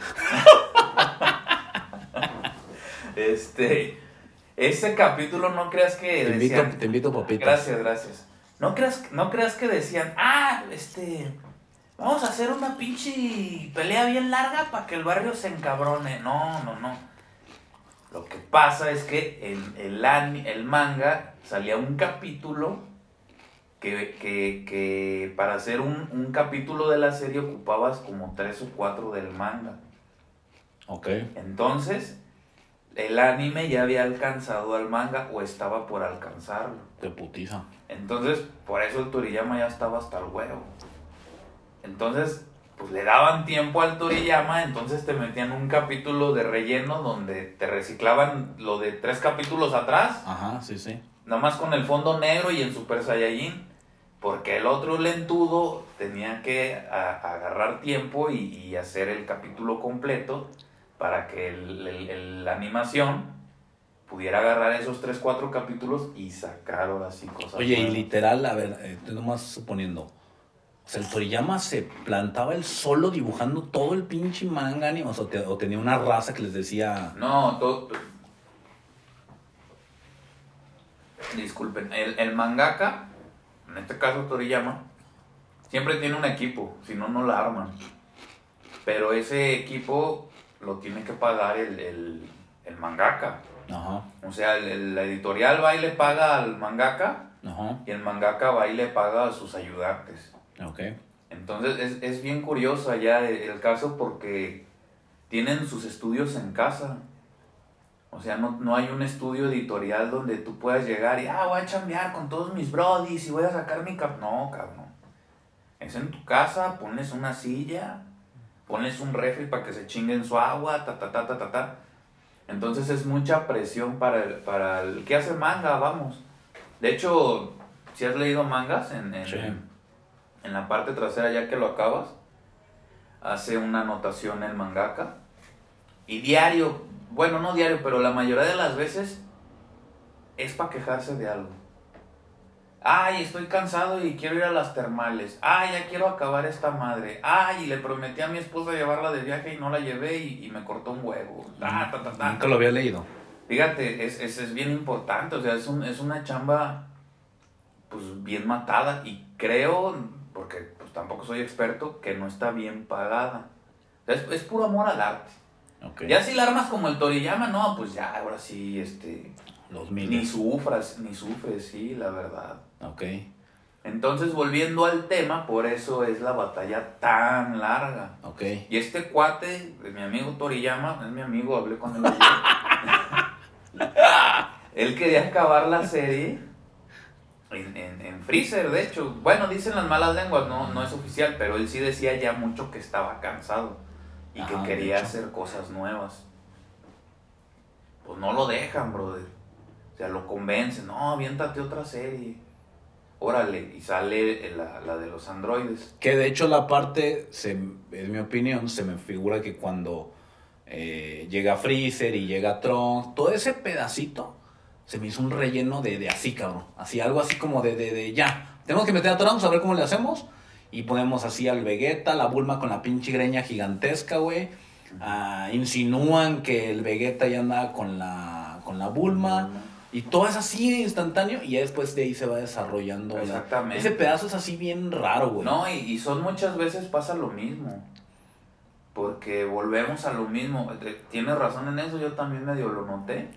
[3.16, 4.00] este,
[4.58, 7.48] ese capítulo no creas que Te invito, te invito papitas.
[7.48, 8.28] Gracias, gracias.
[8.64, 11.30] No creas, no creas que decían, ah, este,
[11.98, 16.22] vamos a hacer una pinche pelea bien larga para que el barrio se encabrone.
[16.22, 16.96] No, no, no.
[18.14, 22.80] Lo que pasa es que el, el, ani- el manga salía un capítulo
[23.82, 28.70] que, que, que para hacer un, un capítulo de la serie ocupabas como tres o
[28.70, 29.74] cuatro del manga.
[30.88, 31.08] Ok.
[31.36, 32.18] Entonces,
[32.96, 36.76] el anime ya había alcanzado al manga o estaba por alcanzarlo.
[37.02, 37.64] Te putiza.
[37.90, 40.62] Entonces, por eso el Toriyama ya estaba hasta el huevo.
[41.84, 42.46] Entonces,
[42.78, 47.68] pues le daban tiempo al Toriyama, entonces te metían un capítulo de relleno donde te
[47.68, 51.00] reciclaban lo de tres capítulos atrás, Ajá, sí, sí.
[51.26, 53.68] nomás con el fondo negro y en Super Saiyajin,
[54.20, 60.50] porque el otro lentudo tenía que a- agarrar tiempo y, y hacer el capítulo completo
[61.04, 63.26] para que el- el- el- la animación
[64.08, 67.56] pudiera agarrar esos tres, cuatro capítulos y sacar ahora sí cosas.
[67.56, 70.04] Oye, y literal, a ver, eh, estoy nomás suponiendo.
[70.04, 70.12] O
[70.86, 75.26] sea, el Toriyama se plantaba él solo dibujando todo el pinche manga, ni- o, sea,
[75.26, 77.12] te- o tenía una raza que les decía.
[77.18, 77.90] No, todo.
[81.36, 83.10] Disculpen, el, el mangaka,
[83.68, 84.84] en este caso Toriyama,
[85.70, 87.72] siempre tiene un equipo, si no, no la arman.
[88.86, 90.30] Pero ese equipo
[90.66, 92.30] lo tiene que pagar el, el,
[92.66, 93.40] el mangaka.
[93.70, 98.00] Ajá, O sea, el, la editorial va y le paga al mangaka ajá, y el
[98.00, 100.34] mangaka va y le paga a sus ayudantes.
[100.64, 100.80] ok.
[101.30, 104.66] Entonces es, es bien curioso allá el, caso porque
[105.30, 106.98] tienen sus estudios en casa.
[108.12, 111.60] O sea, no, no hay un estudio editorial donde tú puedas llegar y, ah, voy
[111.60, 114.20] a chambear con todos mis brodis y voy a sacar mi cap...
[114.20, 114.86] No, cabrón.
[115.80, 118.04] Es en tu casa, pones una silla,
[118.68, 121.76] pones un refri para que se chinguen su agua, ta, ta, ta, ta, ta, ta.
[122.48, 126.22] Entonces es mucha presión para el, para el que hace manga, vamos.
[126.80, 127.54] De hecho,
[127.94, 129.38] si has leído mangas en, en, Sí.
[130.44, 132.10] en la parte trasera ya que lo acabas,
[133.22, 135.16] hace una anotación el mangaka.
[136.06, 139.22] Y diario, bueno, no diario, pero la mayoría de las veces
[140.36, 141.50] es para quejarse de algo.
[142.84, 145.38] Ay, estoy cansado y quiero ir a las termales.
[145.42, 147.20] Ay, ya quiero acabar esta madre.
[147.24, 150.46] Ay, y le prometí a mi esposa llevarla de viaje y no la llevé y,
[150.46, 151.46] y me cortó un huevo.
[151.60, 152.32] Ta, ta, ta, ta.
[152.32, 153.06] Nunca lo había leído.
[153.48, 156.88] Fíjate, es, es, es bien importante, o sea, es, un, es una chamba
[157.90, 159.96] pues bien matada y creo,
[160.34, 163.48] porque pues tampoco soy experto, que no está bien pagada.
[164.08, 165.32] Es, es puro amor al arte.
[165.84, 166.04] Ok.
[166.08, 169.32] Ya si la armas como el Toriyama, no, pues ya, ahora sí, este,
[169.70, 170.32] Los ni miles.
[170.32, 172.56] sufras, ni sufres, sí, la verdad.
[172.84, 173.04] Ok.
[173.84, 178.16] Entonces, volviendo al tema, por eso es la batalla tan larga.
[178.24, 178.42] Ok.
[178.70, 182.14] Y este cuate, mi amigo Toriyama, es mi amigo, hablé con él
[184.76, 186.40] él quería acabar la serie
[187.52, 189.16] en, en, en Freezer, de hecho.
[189.22, 192.72] Bueno, dicen las malas lenguas, no, no es oficial, pero él sí decía ya mucho
[192.72, 193.78] que estaba cansado
[194.34, 196.26] y que Ajá, de quería hacer cosas nuevas.
[198.06, 199.26] Pues no lo dejan, brother.
[199.94, 202.38] O sea, lo convencen, no, aviéntate otra serie.
[203.26, 205.96] Órale, y sale la, la de los androides.
[206.02, 207.58] Que de hecho la parte, se,
[207.94, 210.12] es mi opinión, se me figura que cuando
[210.66, 214.36] eh, llega Freezer y llega Trunks, todo ese pedacito
[214.86, 216.66] se me hizo un relleno de, de así, cabrón.
[216.76, 218.60] Así, algo así como de, de, de ya.
[218.66, 220.26] Tenemos que meter a Trunks a ver cómo le hacemos.
[220.70, 224.50] Y ponemos así al Vegeta, la Bulma con la pinche greña gigantesca, güey.
[225.00, 229.50] Ah, insinúan que el Vegeta ya andaba con la, con la Bulma.
[229.94, 233.16] Y todo es así instantáneo y ya después de ahí se va desarrollando.
[233.16, 233.78] la- Exactamente.
[233.78, 235.46] Ese pedazo es así bien raro, güey.
[235.46, 237.82] No, y, y son muchas veces pasa lo mismo.
[238.94, 240.72] Porque volvemos a lo mismo.
[240.82, 243.30] Eh, Tienes razón en eso, yo también medio lo noté.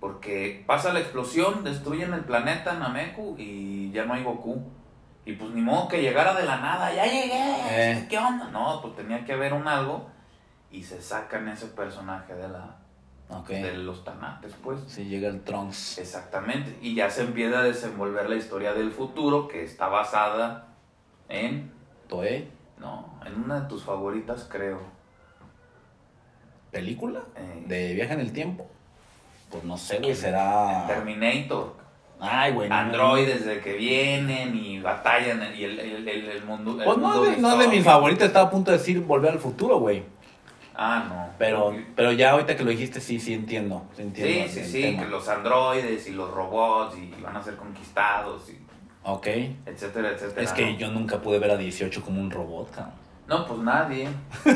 [0.00, 4.62] Porque pasa la explosión, destruyen el planeta Nameku y ya no hay Goku.
[5.24, 8.06] Y pues ni modo que llegara de la nada, ya llegué, Eh.
[8.08, 8.48] ¿qué onda?
[8.50, 10.08] No, pues tenía que haber un algo
[10.70, 12.76] y se sacan ese personaje de, la,
[13.48, 14.80] De los tanates, pues.
[14.88, 15.98] Si llega el Trunks.
[15.98, 16.76] Exactamente.
[16.80, 20.68] Y ya se empieza a desenvolver la historia del futuro que está basada
[21.28, 21.70] en
[22.08, 22.50] Toei.
[22.78, 24.80] no, en una de tus favoritas, creo.
[26.70, 27.22] ¿Película?
[27.36, 28.66] Eh, ¿De viaje en el tiempo?
[29.50, 30.84] Pues no sé, güey, será.
[30.86, 31.76] Terminator.
[32.20, 32.68] Ay, güey.
[32.68, 36.72] no, Androides de que vienen y batallan y el, el, el, el mundo.
[36.78, 37.90] el Pues no, mundo es de, no es de mis distópico.
[37.90, 40.02] favoritas, estaba a punto de decir volver al futuro, güey.
[40.80, 41.30] Ah, no.
[41.38, 43.82] Pero, pero ya ahorita que lo dijiste, sí, sí entiendo.
[43.96, 48.48] Sí, entiendo Sí, sí, que los androides y los robots y van a ser conquistados
[48.48, 48.58] y
[49.02, 49.26] Ok.
[49.66, 50.40] etcétera, etcétera.
[50.42, 50.78] Es que ¿no?
[50.78, 52.94] yo nunca pude ver a 18 como un robot, cabrón.
[53.26, 54.08] No, pues nadie.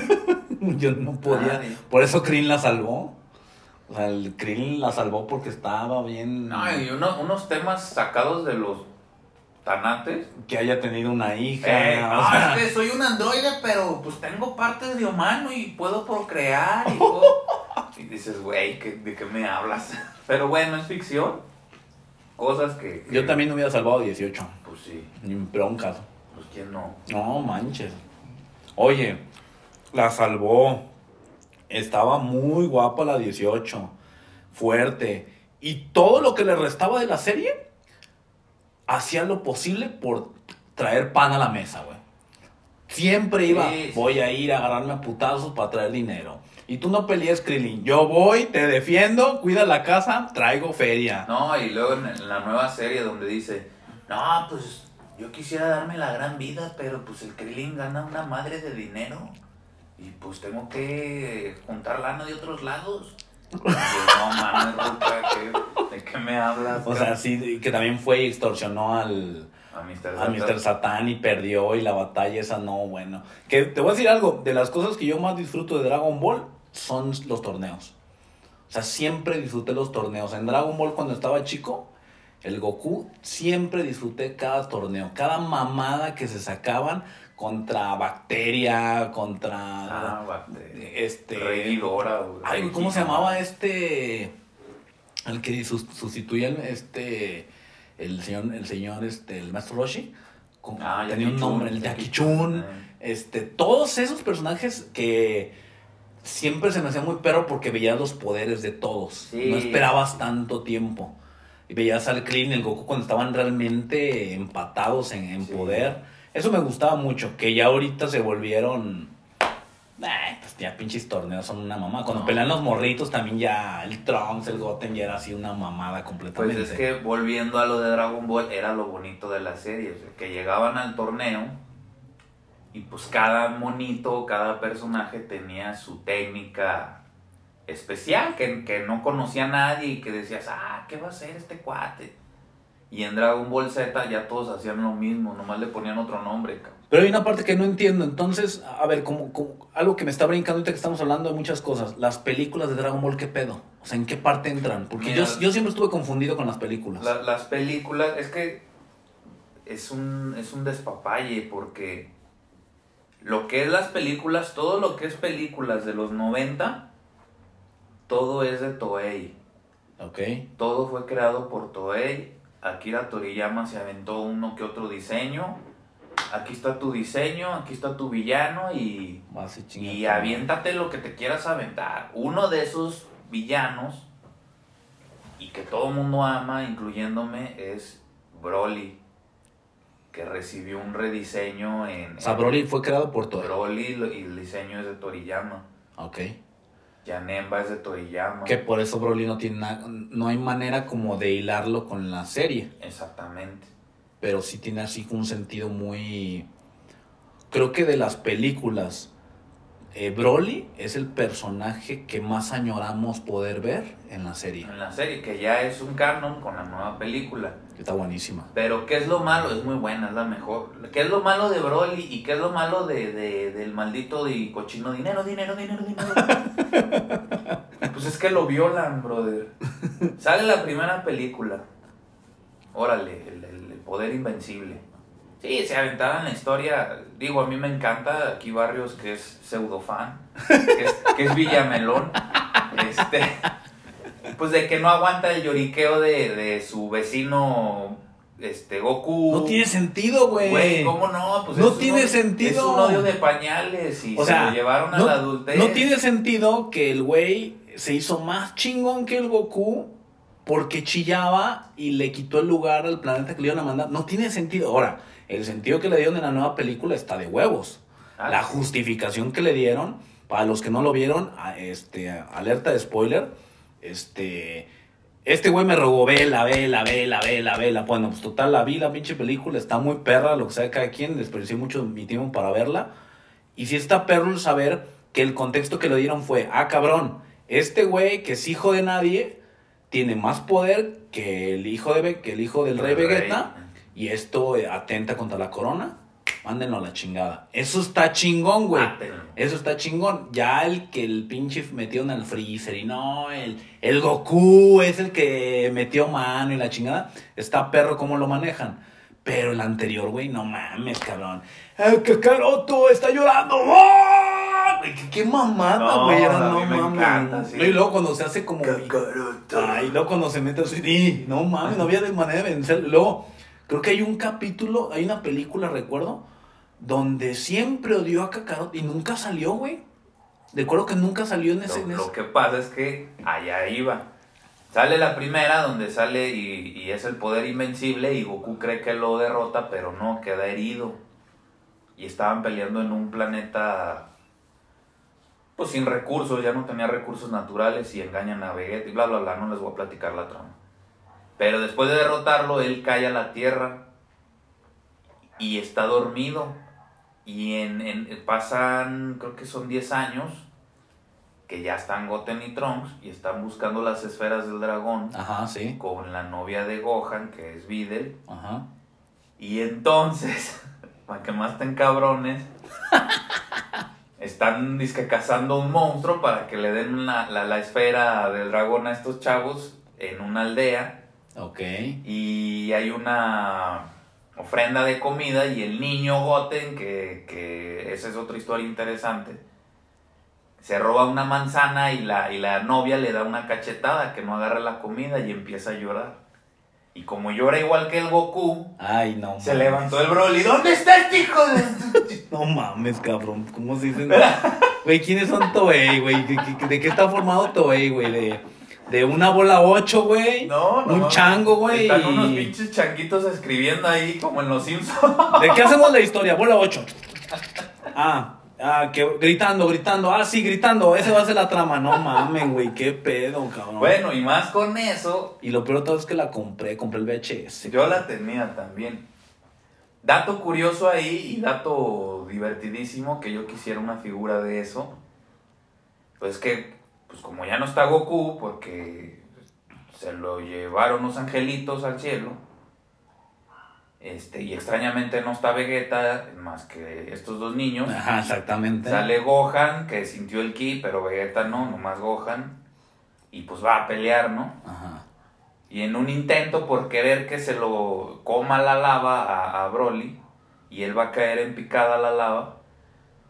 [0.79, 1.55] Yo no podía.
[1.55, 1.77] Nadie.
[1.91, 3.15] Por eso Krillin la salvó.
[3.91, 6.49] O sea, el Krillin la salvó porque estaba bien.
[6.49, 8.79] No, y uno- unos temas sacados de los
[9.65, 10.27] tanates.
[10.49, 11.67] Que haya tenido una hija.
[11.95, 15.53] Eh, o no, sea, es que soy un androide, pero pues tengo partes de humano
[15.53, 17.23] y puedo procrear y puedo-
[17.97, 19.93] Y dices, güey, ¿qué- ¿de qué me hablas?
[20.27, 21.41] Pero bueno, es ficción.
[22.37, 23.03] Cosas que...
[23.03, 24.47] que- Yo también hubiera salvado a 18.
[24.65, 25.99] Pues sí, Ni broncas.
[26.35, 26.95] pues quién no.
[27.11, 27.93] No manches.
[28.77, 29.19] Oye,
[29.93, 30.83] la salvó.
[31.69, 33.91] Estaba muy guapa la 18.
[34.53, 35.29] Fuerte.
[35.61, 37.71] Y todo lo que le restaba de la serie,
[38.97, 40.31] hacía lo posible por
[40.75, 41.97] traer pan a la mesa, güey.
[42.89, 46.41] Siempre iba, Sí, voy a ir a agarrarme a putazos para traer dinero.
[46.67, 47.85] Y tú no pelees, Krillin.
[47.85, 51.25] Yo voy, te defiendo, cuida la casa, traigo feria.
[51.27, 53.71] No, y luego en, en la nueva serie donde dice,
[54.09, 54.85] no, pues
[55.19, 59.31] yo quisiera darme la gran vida, pero pues el Krillin gana una madre de dinero.
[59.99, 63.15] Y pues tengo que juntar lana de otros lados.
[63.53, 66.87] No mames, Ruca, ¿qué- ¿de qué me hablas?
[66.87, 70.17] O sea, sí, que también fue y extorsionó al, a Mr.
[70.19, 70.59] a Mr.
[70.61, 73.23] Satan y perdió y la batalla esa no, bueno.
[73.49, 76.19] Que te voy a decir algo, de las cosas que yo más disfruto de Dragon
[76.21, 77.95] Ball son los torneos.
[78.69, 80.33] O sea, siempre disfruté los torneos.
[80.33, 81.89] En Dragon Ball cuando estaba chico,
[82.43, 87.05] el Goku, siempre disfruté cada torneo, cada mamada que se sacaban
[87.47, 91.05] contra bacteria, contra Ah, bate.
[91.05, 91.81] este güey.
[92.45, 94.31] Ay, ¿cómo se llamaba este?
[95.27, 97.49] El que sus- sustituía el, este
[97.99, 100.13] el señor, el señor, este, el maestro Roshi.
[100.61, 102.65] Con- Ah, tenía un nombre, el Jackie Chun.
[103.01, 105.53] Este, todos esos personajes que
[106.23, 109.15] siempre se me hacía muy perro porque veías los poderes de todos.
[109.33, 109.47] Sí.
[109.51, 111.13] No esperabas tanto tiempo.
[111.69, 115.53] Y veías al y el Goku cuando estaban realmente empatados en, en Sí.
[115.53, 116.22] poder.
[116.35, 119.09] Eso me gustaba mucho, que ya ahorita se volvieron...
[120.05, 122.05] Ay, pues pues ya pinches torneos son una mamada.
[122.05, 122.27] Cuando No.
[122.27, 126.57] pelean los morritos también ya el Trunks, el Goten ya era así una mamada completamente.
[126.57, 129.93] Pues es que volviendo a lo de Dragon Ball, era lo bonito de la serie,
[129.93, 131.47] o sea, que llegaban al torneo
[132.75, 137.03] y pues cada monito, cada personaje tenía su técnica
[137.67, 141.37] especial que, que no conocía a nadie y que decías, ah, ¿qué va a hacer
[141.37, 142.15] este cuate?
[142.93, 146.59] Y en Dragon Ball Z ya todos hacían lo mismo, nomás le ponían otro nombre.
[146.59, 146.79] cabrón.
[146.91, 148.05] Pero hay una parte que no entiendo.
[148.05, 151.35] Entonces, a ver, como, como algo que me está brincando ahorita que estamos hablando de
[151.35, 151.97] muchas cosas.
[151.97, 153.63] Las películas de Dragon Ball, ¿qué pedo?
[153.83, 154.89] O sea, ¿en qué parte entran?
[154.91, 157.03] Porque Mira, yo, yo siempre estuve confundido con las películas.
[157.03, 158.61] La- las películas, es que
[159.65, 162.11] es un, es un despapalle porque
[163.23, 166.91] lo que es las películas, todo lo que es películas de los 90,
[168.07, 169.35] todo es de Toei.
[169.99, 170.19] Ok.
[170.59, 172.35] Todo fue creado por Toei.
[172.63, 175.59] Akira Toriyama se aventó uno que otro diseño.
[176.33, 179.23] Aquí está tu diseño, aquí está tu villano y
[179.75, 182.11] y aviéntate lo que te quieras aventar.
[182.15, 184.07] Uno de esos villanos,
[185.43, 188.01] y que todo el mundo ama, incluyéndome, es
[188.41, 188.99] Broly.
[190.13, 192.19] Que recibió un rediseño en.
[192.19, 193.43] O sea, Broly fue creado por todo.
[193.43, 195.65] Broly y el diseño es de Toriyama.
[195.97, 196.19] Ok.
[197.05, 198.45] Yanemba es de Toriyama.
[198.45, 202.25] Que por eso Broly no tiene na- no hay manera como de hilarlo con la
[202.27, 202.71] serie.
[202.81, 203.67] Exactamente.
[204.21, 206.47] Pero sí tiene así un sentido muy.
[207.51, 209.09] Creo que de las películas.
[209.95, 214.65] eh, Broly es el personaje que más añoramos poder ver en la serie.
[214.65, 217.57] En la serie, que ya es un canon con la nueva película.
[217.83, 218.47] Está buenísima.
[218.55, 219.51] Pero, ¿qué es lo malo?
[219.51, 220.71] Es muy buena, es la mejor.
[220.93, 224.29] ¿Qué es lo malo de Broly y qué es lo malo de, de- del maldito
[224.29, 226.15] y cochino dinero, dinero, dinero, dinero?
[227.93, 229.49] pues es que lo violan, brother.
[230.19, 231.65] Sale la primera película.
[232.73, 234.81] Órale, el, el- el poder invencible.
[235.41, 237.01] Sí, se aventaban la historia.
[237.19, 241.35] Digo, a mí me encanta aquí Barrios, que es pseudo fan, que es, que es
[241.35, 242.13] Villamelón.
[242.89, 243.21] Este,
[244.43, 247.97] pues de que no aguanta el lloriqueo de, de su vecino
[248.41, 249.31] este Goku.
[249.37, 250.51] No tiene sentido, güey.
[250.51, 251.45] Güey, ¿cómo no?
[251.47, 252.51] Pues No es un tiene odio- sentido.
[252.51, 255.57] Es un odio de pañales y O se sea, lo llevaron a no, la adultez.
[255.59, 259.87] no tiene sentido que el güey se hizo más chingón que el Goku
[260.45, 263.91] porque chillaba y le quitó el lugar al planeta que le iban a mandar.
[263.91, 264.71] No tiene sentido.
[264.71, 267.79] Ahora, el sentido que le dieron en la nueva película está de huevos.
[268.19, 268.49] Ah, la sí.
[268.55, 273.29] justificación que le dieron, para los que no lo vieron, este, alerta de spoiler,
[273.83, 274.69] este,
[275.25, 277.83] este güey me rogó, vela, vela, vela, vela, vela.
[277.83, 280.71] Bueno, pues total, la vi, la pinche película, está muy perra, lo que sea de
[280.71, 282.93] cada quien, desperdicié mucho mi tiempo para verla.
[283.55, 287.19] Y si está perro saber que el contexto que le dieron fue, ah, cabrón,
[287.49, 289.41] este güey que es hijo de nadie,
[289.91, 293.07] tiene más poder que el hijo, de, que el hijo del rey rey.
[293.07, 293.57] Vegeta,
[293.95, 295.99] y esto atenta contra la corona.
[296.45, 297.49] Mándenlo a la chingada.
[297.53, 298.83] Eso está chingón, güey.
[298.83, 299.23] Mátenlo.
[299.37, 300.29] Eso está chingón.
[300.33, 304.99] Ya el que el pinche metió en el freezer y no, el, el Goku es
[304.99, 307.13] el que metió mano y la chingada.
[307.37, 308.81] Está perro cómo lo manejan.
[309.25, 311.43] Pero el anterior, güey, no mames, cabrón.
[311.79, 313.57] El Kakaroto está llorando.
[313.69, 314.79] ¡Ah!
[314.81, 316.23] Güey, qué, qué mamada, güey.
[316.23, 316.97] No me mames.
[316.97, 317.57] encanta, sí.
[317.57, 318.63] Y luego cuando se hace como.
[318.63, 319.65] Kakaroto.
[319.65, 322.83] Ay, luego cuando se mete así, no mames, no había de manera de vencer.
[322.83, 323.29] Luego,
[323.73, 326.25] creo que hay un capítulo, hay una película, recuerdo,
[326.79, 329.83] donde siempre odió a Kakaroto y nunca salió, güey.
[330.53, 331.79] Recuerdo que nunca salió en ese.
[331.79, 334.03] Lo, en lo ese- que pasa es que allá iba.
[334.73, 338.93] Sale la primera donde sale y, y es el poder invencible y Goku cree que
[338.95, 340.93] lo derrota, pero no, queda herido.
[341.97, 344.09] Y estaban peleando en un planeta
[345.57, 349.19] pues sin recursos, ya no tenía recursos naturales y engañan a Vegeta y bla bla
[349.21, 350.49] bla, no les voy a platicar la trama.
[351.43, 353.89] Pero después de derrotarlo, él cae a la tierra
[355.41, 356.53] y está dormido.
[357.25, 360.31] Y en, en- pasan, creo que son 10 años,
[361.49, 365.77] que ya están Goten y Trunks y están buscando las esferas del dragón Ajá, sí.
[365.79, 368.19] con la novia de Gohan, que es Videl.
[368.29, 368.67] Ajá.
[369.37, 370.63] Y entonces,
[371.09, 372.41] para que más estén cabrones,
[374.21, 378.87] están disque cazando un monstruo para que le den la, la, la esfera del dragón
[378.87, 381.01] a estos chavos en una aldea.
[381.37, 381.61] Ok.
[382.05, 383.93] Y hay una
[384.37, 389.39] ofrenda de comida y el niño Goten, que, que esa es otra historia interesante,
[390.61, 394.37] se roba una manzana y la, y la novia le da una cachetada que no
[394.37, 396.23] agarra la comida y empieza a llorar.
[396.95, 399.41] Y como llora igual que el Goku, Ay, no.
[399.41, 399.65] se mames.
[399.67, 400.43] levantó el Broly.
[400.43, 402.23] ¿Dónde está este hijo de.?
[402.31, 403.45] No mames, cabrón.
[403.55, 404.11] ¿Cómo se dicen?
[404.85, 406.25] Güey, ¿quiénes son Toei, güey?
[406.27, 408.11] ¿De, qué- de qué está formado Toei, güey?
[408.11, 408.41] De,
[408.91, 410.47] de una bola 8, güey.
[410.47, 410.95] No, no.
[410.95, 411.83] Un chango, güey.
[411.83, 415.17] Están y- unos pinches changuitos escribiendo ahí como en los Simpsons.
[415.41, 416.35] ¿De qué hacemos la historia?
[416.35, 416.85] Bola 8.
[417.95, 420.15] Ah, Ah, que gritando, gritando.
[420.15, 420.95] Ah, sí, gritando.
[420.95, 421.81] Ese va a ser la trama.
[421.81, 422.73] No mames, güey.
[422.75, 423.81] Qué pedo, cabrón.
[423.81, 426.77] Bueno, y más con eso, Y lo peor de todo es que la compré.
[426.77, 427.71] Compré el VHS.
[427.73, 429.05] yo la tenía también.
[430.05, 434.97] Dato curioso ahí y dato divertidísimo que yo quisiera una figura de eso.
[436.21, 436.73] Pues que,
[437.13, 439.23] pues como ya no está Goku, porque
[439.95, 442.33] se lo llevaron los angelitos al cielo.
[444.01, 447.91] Este, y extrañamente no está Vegeta, más que estos dos niños.
[447.91, 448.89] Ajá, exactamente.
[448.89, 452.65] Sale Gohan, que sintió el ki, pero Vegeta no, nomás Gohan.
[453.31, 454.55] Y pues va a pelear, ¿no?
[454.67, 455.05] Ajá.
[455.69, 460.19] Y en un intento por querer que se lo coma la lava a, a Broly,
[460.69, 462.57] y él va a caer en picada la lava,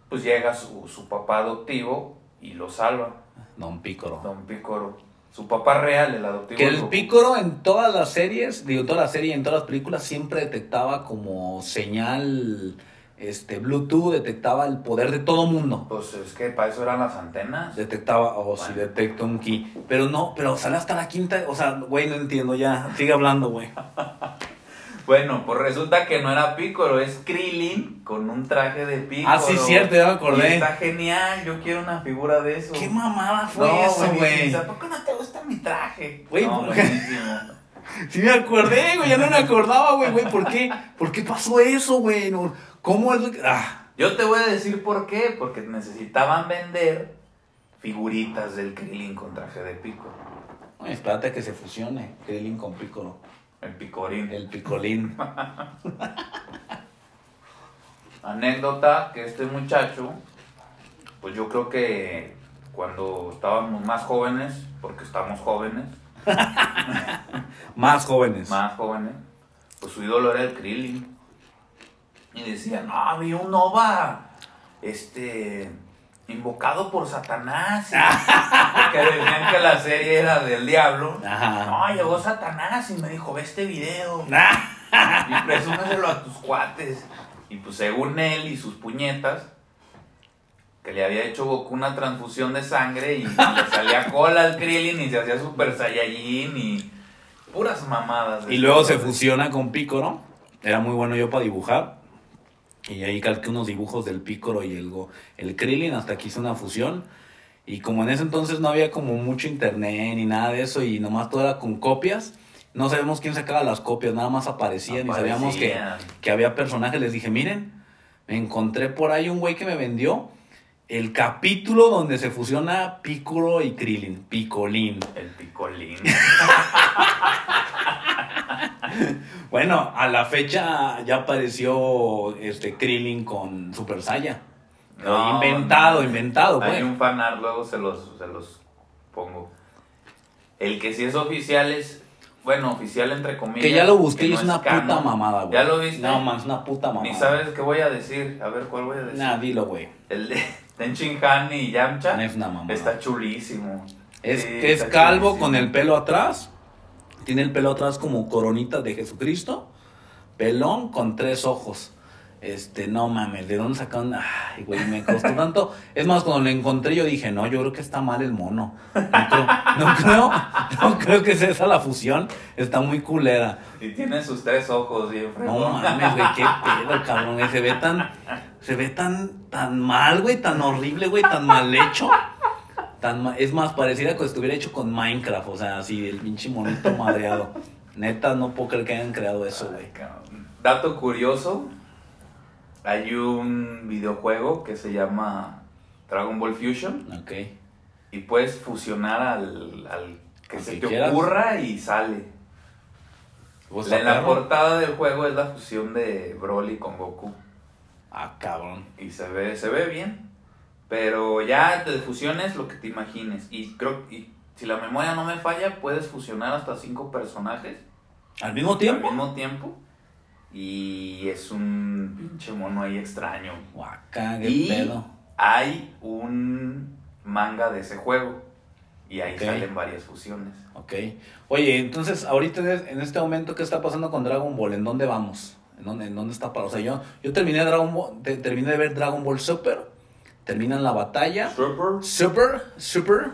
[0.09, 3.22] pues llega su, su papá adoptivo y lo salva,
[3.63, 4.21] Don Pícoro.
[4.23, 4.99] Don Picoro.
[5.33, 6.59] Su papá real, el adoptivo.
[6.59, 6.89] Que el.
[6.89, 10.41] Pícoro en todas las series, digo, toda la serie y en todas las películas siempre
[10.41, 12.75] detectaba como señal
[13.17, 15.87] este Bluetooth, detectaba el poder de todo mundo.
[15.89, 17.75] Pues es que para eso eran las antenas.
[17.77, 18.81] Detectaba, o si Bueno.
[18.83, 19.73] detecta un ki.
[19.89, 22.91] Pero no, pero sale hasta la quinta, o sea, güey, no entiendo ya.
[22.97, 23.71] Sigue hablando, güey.
[25.07, 29.35] Bueno, pues resulta que no era Picoro, es Krillin con un traje de Picoro.
[29.35, 30.51] Ah, sí, cierto, ya me acordé.
[30.51, 32.73] Y está genial, yo quiero una figura de eso.
[32.73, 34.53] ¿Qué mamada fue No, eso, güey?
[34.53, 36.27] ¿Por qué no te gusta mi traje?
[36.31, 37.41] Güey, no, ¿por- buenísimo.
[38.09, 40.71] Sí me acordé, güey, ya no me acordaba, güey, güey, ¿por qué?
[40.97, 42.33] ¿Por qué pasó eso, güey?
[42.81, 45.35] ¿Cómo es lo que- Ah, Yo te voy a decir por qué.
[45.39, 47.17] Porque necesitaban vender
[47.81, 50.15] figuritas del Krillin con traje de Picoro.
[50.79, 53.17] Ay, espérate que se fusione Krillin con Piccolo.
[53.63, 54.31] El Picorín.
[54.31, 55.17] El Picolín.
[58.23, 60.13] Anécdota que este muchacho,
[61.21, 62.37] pues yo creo que
[62.73, 65.85] cuando estábamos más jóvenes, porque estamos jóvenes,
[67.75, 68.49] Más jóvenes.
[68.49, 69.13] más jóvenes,
[69.81, 71.19] pues su ídolo era el Krillin.
[72.35, 74.31] Y decía, no, había un Nova,
[74.83, 75.69] este,
[76.33, 77.87] invocado por Satanás.
[77.91, 81.21] Porque decían que la serie era del diablo.
[81.27, 81.67] Ajá.
[81.67, 84.27] No, llegó Satanás y me dijo, ve este video.
[84.95, 87.07] Ah, Y presúmeselo a tus cuates.
[87.49, 89.45] Y pues según él y sus puñetas,
[90.85, 93.35] que le había hecho Goku una transfusión de sangre y le
[93.71, 96.91] salía cola al Krillin y se hacía Super Saiyajin y
[97.55, 98.45] puras mamadas.
[98.51, 100.21] Y luego se fusiona con Pícoro.
[100.63, 102.02] Era muy bueno yo para dibujar.
[102.89, 104.93] Y ahí calqué unos dibujos del Pícoro y el,
[105.37, 107.05] el Krillin hasta que hice una fusión.
[107.65, 110.99] Y como en ese entonces no había como mucho internet ni nada de eso y
[110.99, 112.35] nomás todo era con copias,
[112.75, 116.11] no sabemos quién sacaba las copias, nada más aparecían y sabíamos que, Aparecían.
[116.21, 117.01] que había personajes.
[117.01, 117.73] Les dije, miren,
[118.27, 120.29] me encontré por ahí un güey que me vendió
[120.89, 124.99] el capítulo donde se fusiona Pícoro y Krillin, Picolín.
[125.15, 125.97] El picolín.
[129.51, 134.39] Bueno, a la fecha ya apareció este Krillin con Super Saiyan.
[135.05, 136.07] No, inventado, no.
[136.09, 136.83] inventado, Hay pues.
[136.85, 138.61] un fanart, luego se los, se los
[139.15, 139.51] pongo.
[140.59, 142.03] El que sí es oficial es,
[142.45, 143.63] bueno, oficial entre comillas.
[143.63, 144.87] Que ya lo busqué y no es una canon.
[144.87, 145.53] puta mamada, güey.
[145.55, 146.01] ¿Ya lo viste?
[146.01, 147.03] No, man, es una puta mamada.
[147.13, 148.41] Ni sabes qué voy a decir.
[148.43, 149.19] A ver, ¿cuál voy a decir?
[149.19, 149.89] Nah, dilo, güey.
[150.09, 150.43] El de
[150.79, 152.17] Tenchin Han y Yamcha.
[152.17, 152.73] No es una mamada.
[152.73, 153.85] Está chulísimo.
[154.23, 155.45] Es, Sí, es calvo chulísimo.
[155.47, 156.49] con el pelo atrás.
[157.25, 159.69] Tiene el pelo atrás como coronita de Jesucristo.
[160.37, 161.93] Pelón con tres ojos.
[162.43, 164.15] Este, no mames, ¿de dónde sacaron?
[164.15, 165.73] Ay, güey, me costó tanto.
[165.95, 168.75] Es más, cuando lo encontré yo dije, no, yo creo que está mal el mono.
[168.97, 169.47] No creo,
[169.79, 170.33] no creo,
[170.83, 172.27] no creo que sea esa la fusión.
[172.57, 173.61] Está muy culera.
[173.81, 177.39] Y tiene sus tres ojos bien No mames, güey, qué pedo, cabrón.
[177.49, 178.11] Se ve tan,
[178.61, 182.11] se ve tan, tan mal, güey, tan horrible, güey, tan mal hecho.
[183.03, 186.91] Tan es más, pareciera que estuviera hecho con Minecraft, o sea, así, el pinche monito
[186.97, 187.51] madreado.
[187.97, 189.89] Neta, no puedo creer que hayan creado eso, güey.
[190.63, 191.69] Dato curioso.
[192.85, 195.63] Hay un videojuego que se llama
[196.09, 197.07] Dragon Ball Fusion.
[197.21, 197.33] Ok.
[198.13, 201.13] Y puedes fusionar al, al que Al se que te quieras.
[201.13, 202.25] ocurra y sale.
[203.71, 204.27] ¿Vos La- en la perro?
[204.27, 207.33] portada del juego es la fusión de Broly con Goku.
[208.11, 208.85] Ah, cabrón.
[208.99, 210.31] Y se ve, se ve bien.
[210.93, 213.49] Pero ya de fusiones lo que te imagines.
[213.51, 217.79] Y creo y si la memoria no me falla, puedes fusionar hasta cinco personajes
[218.43, 219.09] ¿Al mismo tiempo?
[219.09, 219.75] al mismo tiempo.
[220.53, 223.55] Y es un pinche mono ahí extraño.
[223.73, 225.07] Guaca, qué Y pedo.
[225.39, 228.43] hay un manga de ese juego.
[229.09, 230.53] Y ahí salen varias fusiones.
[230.75, 230.93] Ok.
[231.49, 234.75] Oye, entonces, ahorita en es- en este momento, ¿qué está pasando con Dragon Ball?
[234.75, 235.57] ¿En dónde vamos?
[235.79, 236.67] ¿En dónde, en dónde está para?
[236.67, 239.92] O sea, yo, yo terminé Dragon Ball, te- terminé de ver Dragon Ball Super.
[240.45, 241.51] Terminan la batalla.
[241.51, 242.03] Super.
[242.05, 243.31] Super, super.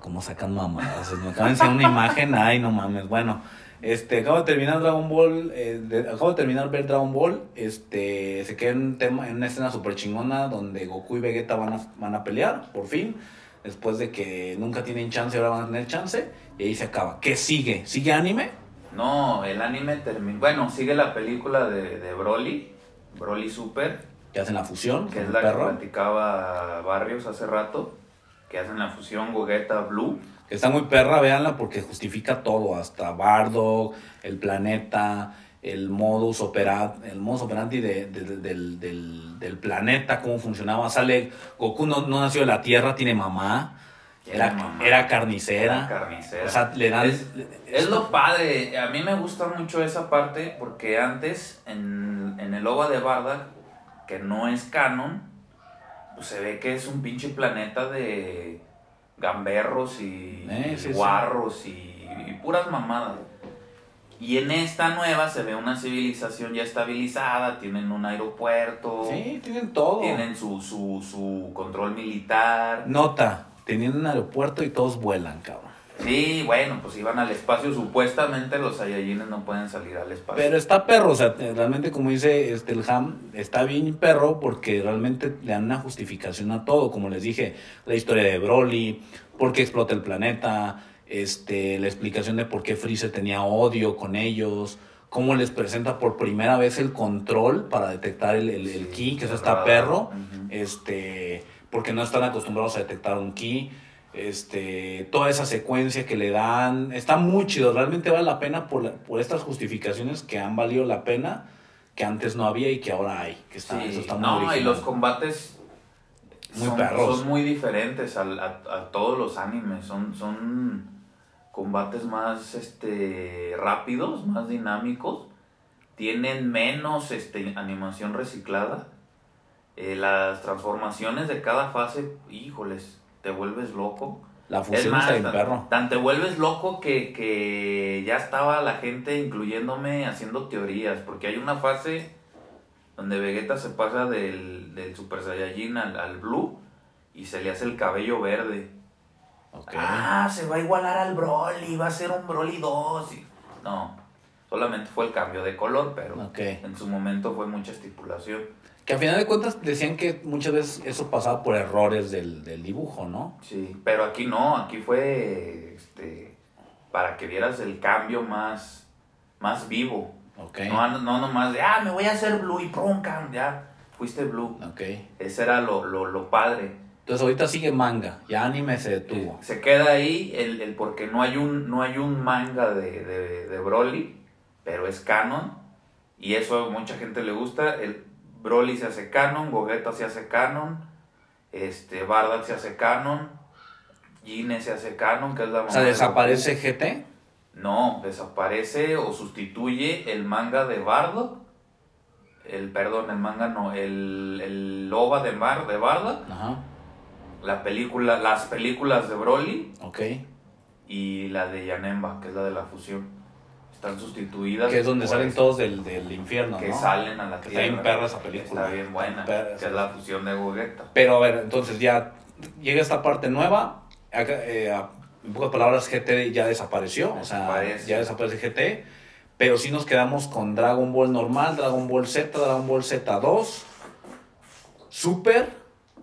[0.00, 1.12] ¿Cómo sacan mamadas?
[1.18, 2.34] Me acaban de una imagen.
[2.34, 3.08] Ay, no mames.
[3.08, 3.42] Bueno,
[3.80, 8.44] Este, acabo de terminar Dragon Ball, eh, de- acabo de terminar ver Dragon Ball, este,
[8.44, 11.74] se queda en un tema, en una escena súper chingona donde Goku y Vegeta van
[11.74, 13.14] a, van a pelear, por fin,
[13.62, 16.28] después de que nunca tienen chance, ahora van a tener chance,
[16.58, 17.20] y ahí se acaba.
[17.20, 17.86] ¿Qué sigue?
[17.86, 18.50] ¿Sigue anime?
[18.96, 20.40] No, el anime termina.
[20.40, 22.72] Bueno, sigue la película de, de Broly,
[23.16, 24.00] Broly Super,
[24.32, 27.96] Que hacen la fusión que es la que perro, platicaba Barrios hace rato,
[28.48, 30.18] que hacen la fusión Gogeta Blue.
[30.48, 37.08] que está muy perra, véanla porque justifica todo, hasta Bardock, el planeta, el modus operandi,
[37.10, 40.88] el modus operandi de- de- de- del, del- del planeta, cómo funcionaba.
[40.88, 43.74] Sale, Goku no, no nació de la Tierra, tiene mamá,
[44.26, 44.84] era, mamá.
[44.86, 45.86] era carnicera.
[45.86, 46.44] Era carnicera.
[46.44, 47.06] O sea, le dan...
[47.08, 47.26] Es,
[47.66, 52.66] es lo padre, a mí me gusta mucho esa parte porque antes en, en el
[52.66, 53.40] OVA de Bardak,
[54.08, 55.22] que no es canon,
[56.16, 58.60] pues se ve que es un pinche planeta de
[59.18, 63.18] gamberros y Eh, sí, guarros y, y puras mamadas.
[64.20, 69.72] Y en esta nueva se ve una civilización ya estabilizada, tienen un aeropuerto, Sí, tienen
[69.72, 70.00] todo.
[70.00, 72.84] tienen su, su, su control militar.
[72.88, 75.67] Nota, tenían un aeropuerto y todos vuelan, cabrón.
[76.04, 77.74] Sí, bueno, pues iban al espacio.
[77.74, 80.42] Supuestamente los Saiyajines no pueden salir al espacio.
[80.42, 84.80] Pero está perro, o sea, realmente como dice este el Ham, está bien perro porque
[84.80, 89.02] realmente le dan una justificación a todo, como les dije, la historia de Broly,
[89.36, 94.14] por qué explota el planeta, este, la explicación de por qué Freezer tenía odio con
[94.14, 94.78] ellos,
[95.08, 99.24] cómo les presenta por primera vez el control para detectar el, el, el ki, que
[99.24, 100.10] eso está perro,
[100.50, 103.70] este, porque no están acostumbrados a detectar un ki.
[104.14, 108.82] Este, toda esa secuencia que le dan, está muy chido, realmente vale la pena por,
[108.84, 111.44] la- por estas justificaciones que han valido la pena,
[111.94, 114.56] que antes no había y que ahora hay, que está, Sí, eso está muy no,
[114.56, 115.58] y los combates
[116.54, 117.18] Muy son, perros.
[117.18, 119.84] son muy diferentes al- a, a todos los animes.
[119.84, 120.88] Son, son
[121.52, 125.26] combates más este, rápidos, más dinámicos.
[125.96, 128.86] Tienen menos este, animación reciclada.
[129.76, 134.22] Eh, las transformaciones de cada fase, híjoles, te vuelves loco.
[134.48, 135.66] La Es fusión más, está bien tan, perro.
[135.68, 141.00] tan te vuelves loco que, que ya estaba la gente, incluyéndome, haciendo teorías.
[141.00, 142.14] Porque hay una fase
[142.96, 146.58] donde Vegeta se pasa del, del Super Saiyajin al, al Blue
[147.14, 148.70] y se le hace el cabello verde.
[149.76, 153.12] Ah, se va a igualar al Broly, va a ser un Broly 2.
[153.14, 153.26] y-
[153.64, 153.96] No,
[154.48, 158.42] solamente fue el cambio de color, pero en su momento fue mucha estipulación.
[158.88, 162.62] Que a final de cuentas decían que muchas veces eso pasaba por errores del, del
[162.62, 163.36] dibujo, ¿no?
[163.42, 166.34] Sí, pero aquí no, aquí fue este,
[166.90, 168.88] para que vieras el cambio más,
[169.40, 170.14] más vivo.
[170.38, 170.60] Ok.
[170.70, 173.68] No, no nomás de, ah, me voy a hacer blue y cam, ya,
[173.98, 174.58] fuiste blue.
[174.66, 174.80] Ok.
[175.18, 176.72] Ese era lo, lo, lo padre.
[177.00, 179.38] Entonces ahorita sigue manga, ya anime se detuvo.
[179.42, 183.48] Se queda ahí el, el porque no hay un, no hay un manga de, de,
[183.48, 184.16] de Broly,
[184.64, 185.58] pero es canon.
[186.18, 187.74] Y eso a mucha gente le gusta.
[187.74, 188.07] El
[188.42, 190.78] Broly se hace canon, Gogeta se hace canon,
[191.52, 193.30] este, Bardock se hace canon,
[194.24, 197.06] Gine se hace canon, que es la O sea, mamá de desaparece GT.
[197.54, 201.38] No, desaparece o sustituye el manga de Bardock.
[202.44, 206.56] El, perdón, el manga no, el, el OVA de, Bar, de Bardock, Ajá.
[207.42, 210.00] la película, las películas de Broly Ok.
[210.86, 213.06] y la de Yanemba, que es la de la fusión.
[213.78, 214.72] Están sustituidas.
[214.72, 216.80] Que es donde salen todos del, del infierno, Que ¿no?
[216.80, 217.64] salen a la Que tierra.
[217.64, 218.62] está bien perra esa película.
[218.62, 219.24] Está bien buena.
[219.24, 220.82] Perra que es la fusión de Gogeta.
[220.94, 222.10] Pero a ver, entonces ya
[222.60, 223.82] llega esta parte nueva.
[224.12, 224.74] Acá, eh,
[225.24, 227.14] en pocas palabras, GT ya desapareció.
[227.14, 228.84] O sea, ya desaparece GT.
[229.36, 233.46] Pero sí nos quedamos con Dragon Ball normal, Dragon Ball Z, Dragon Ball Z2,
[234.88, 235.50] Super.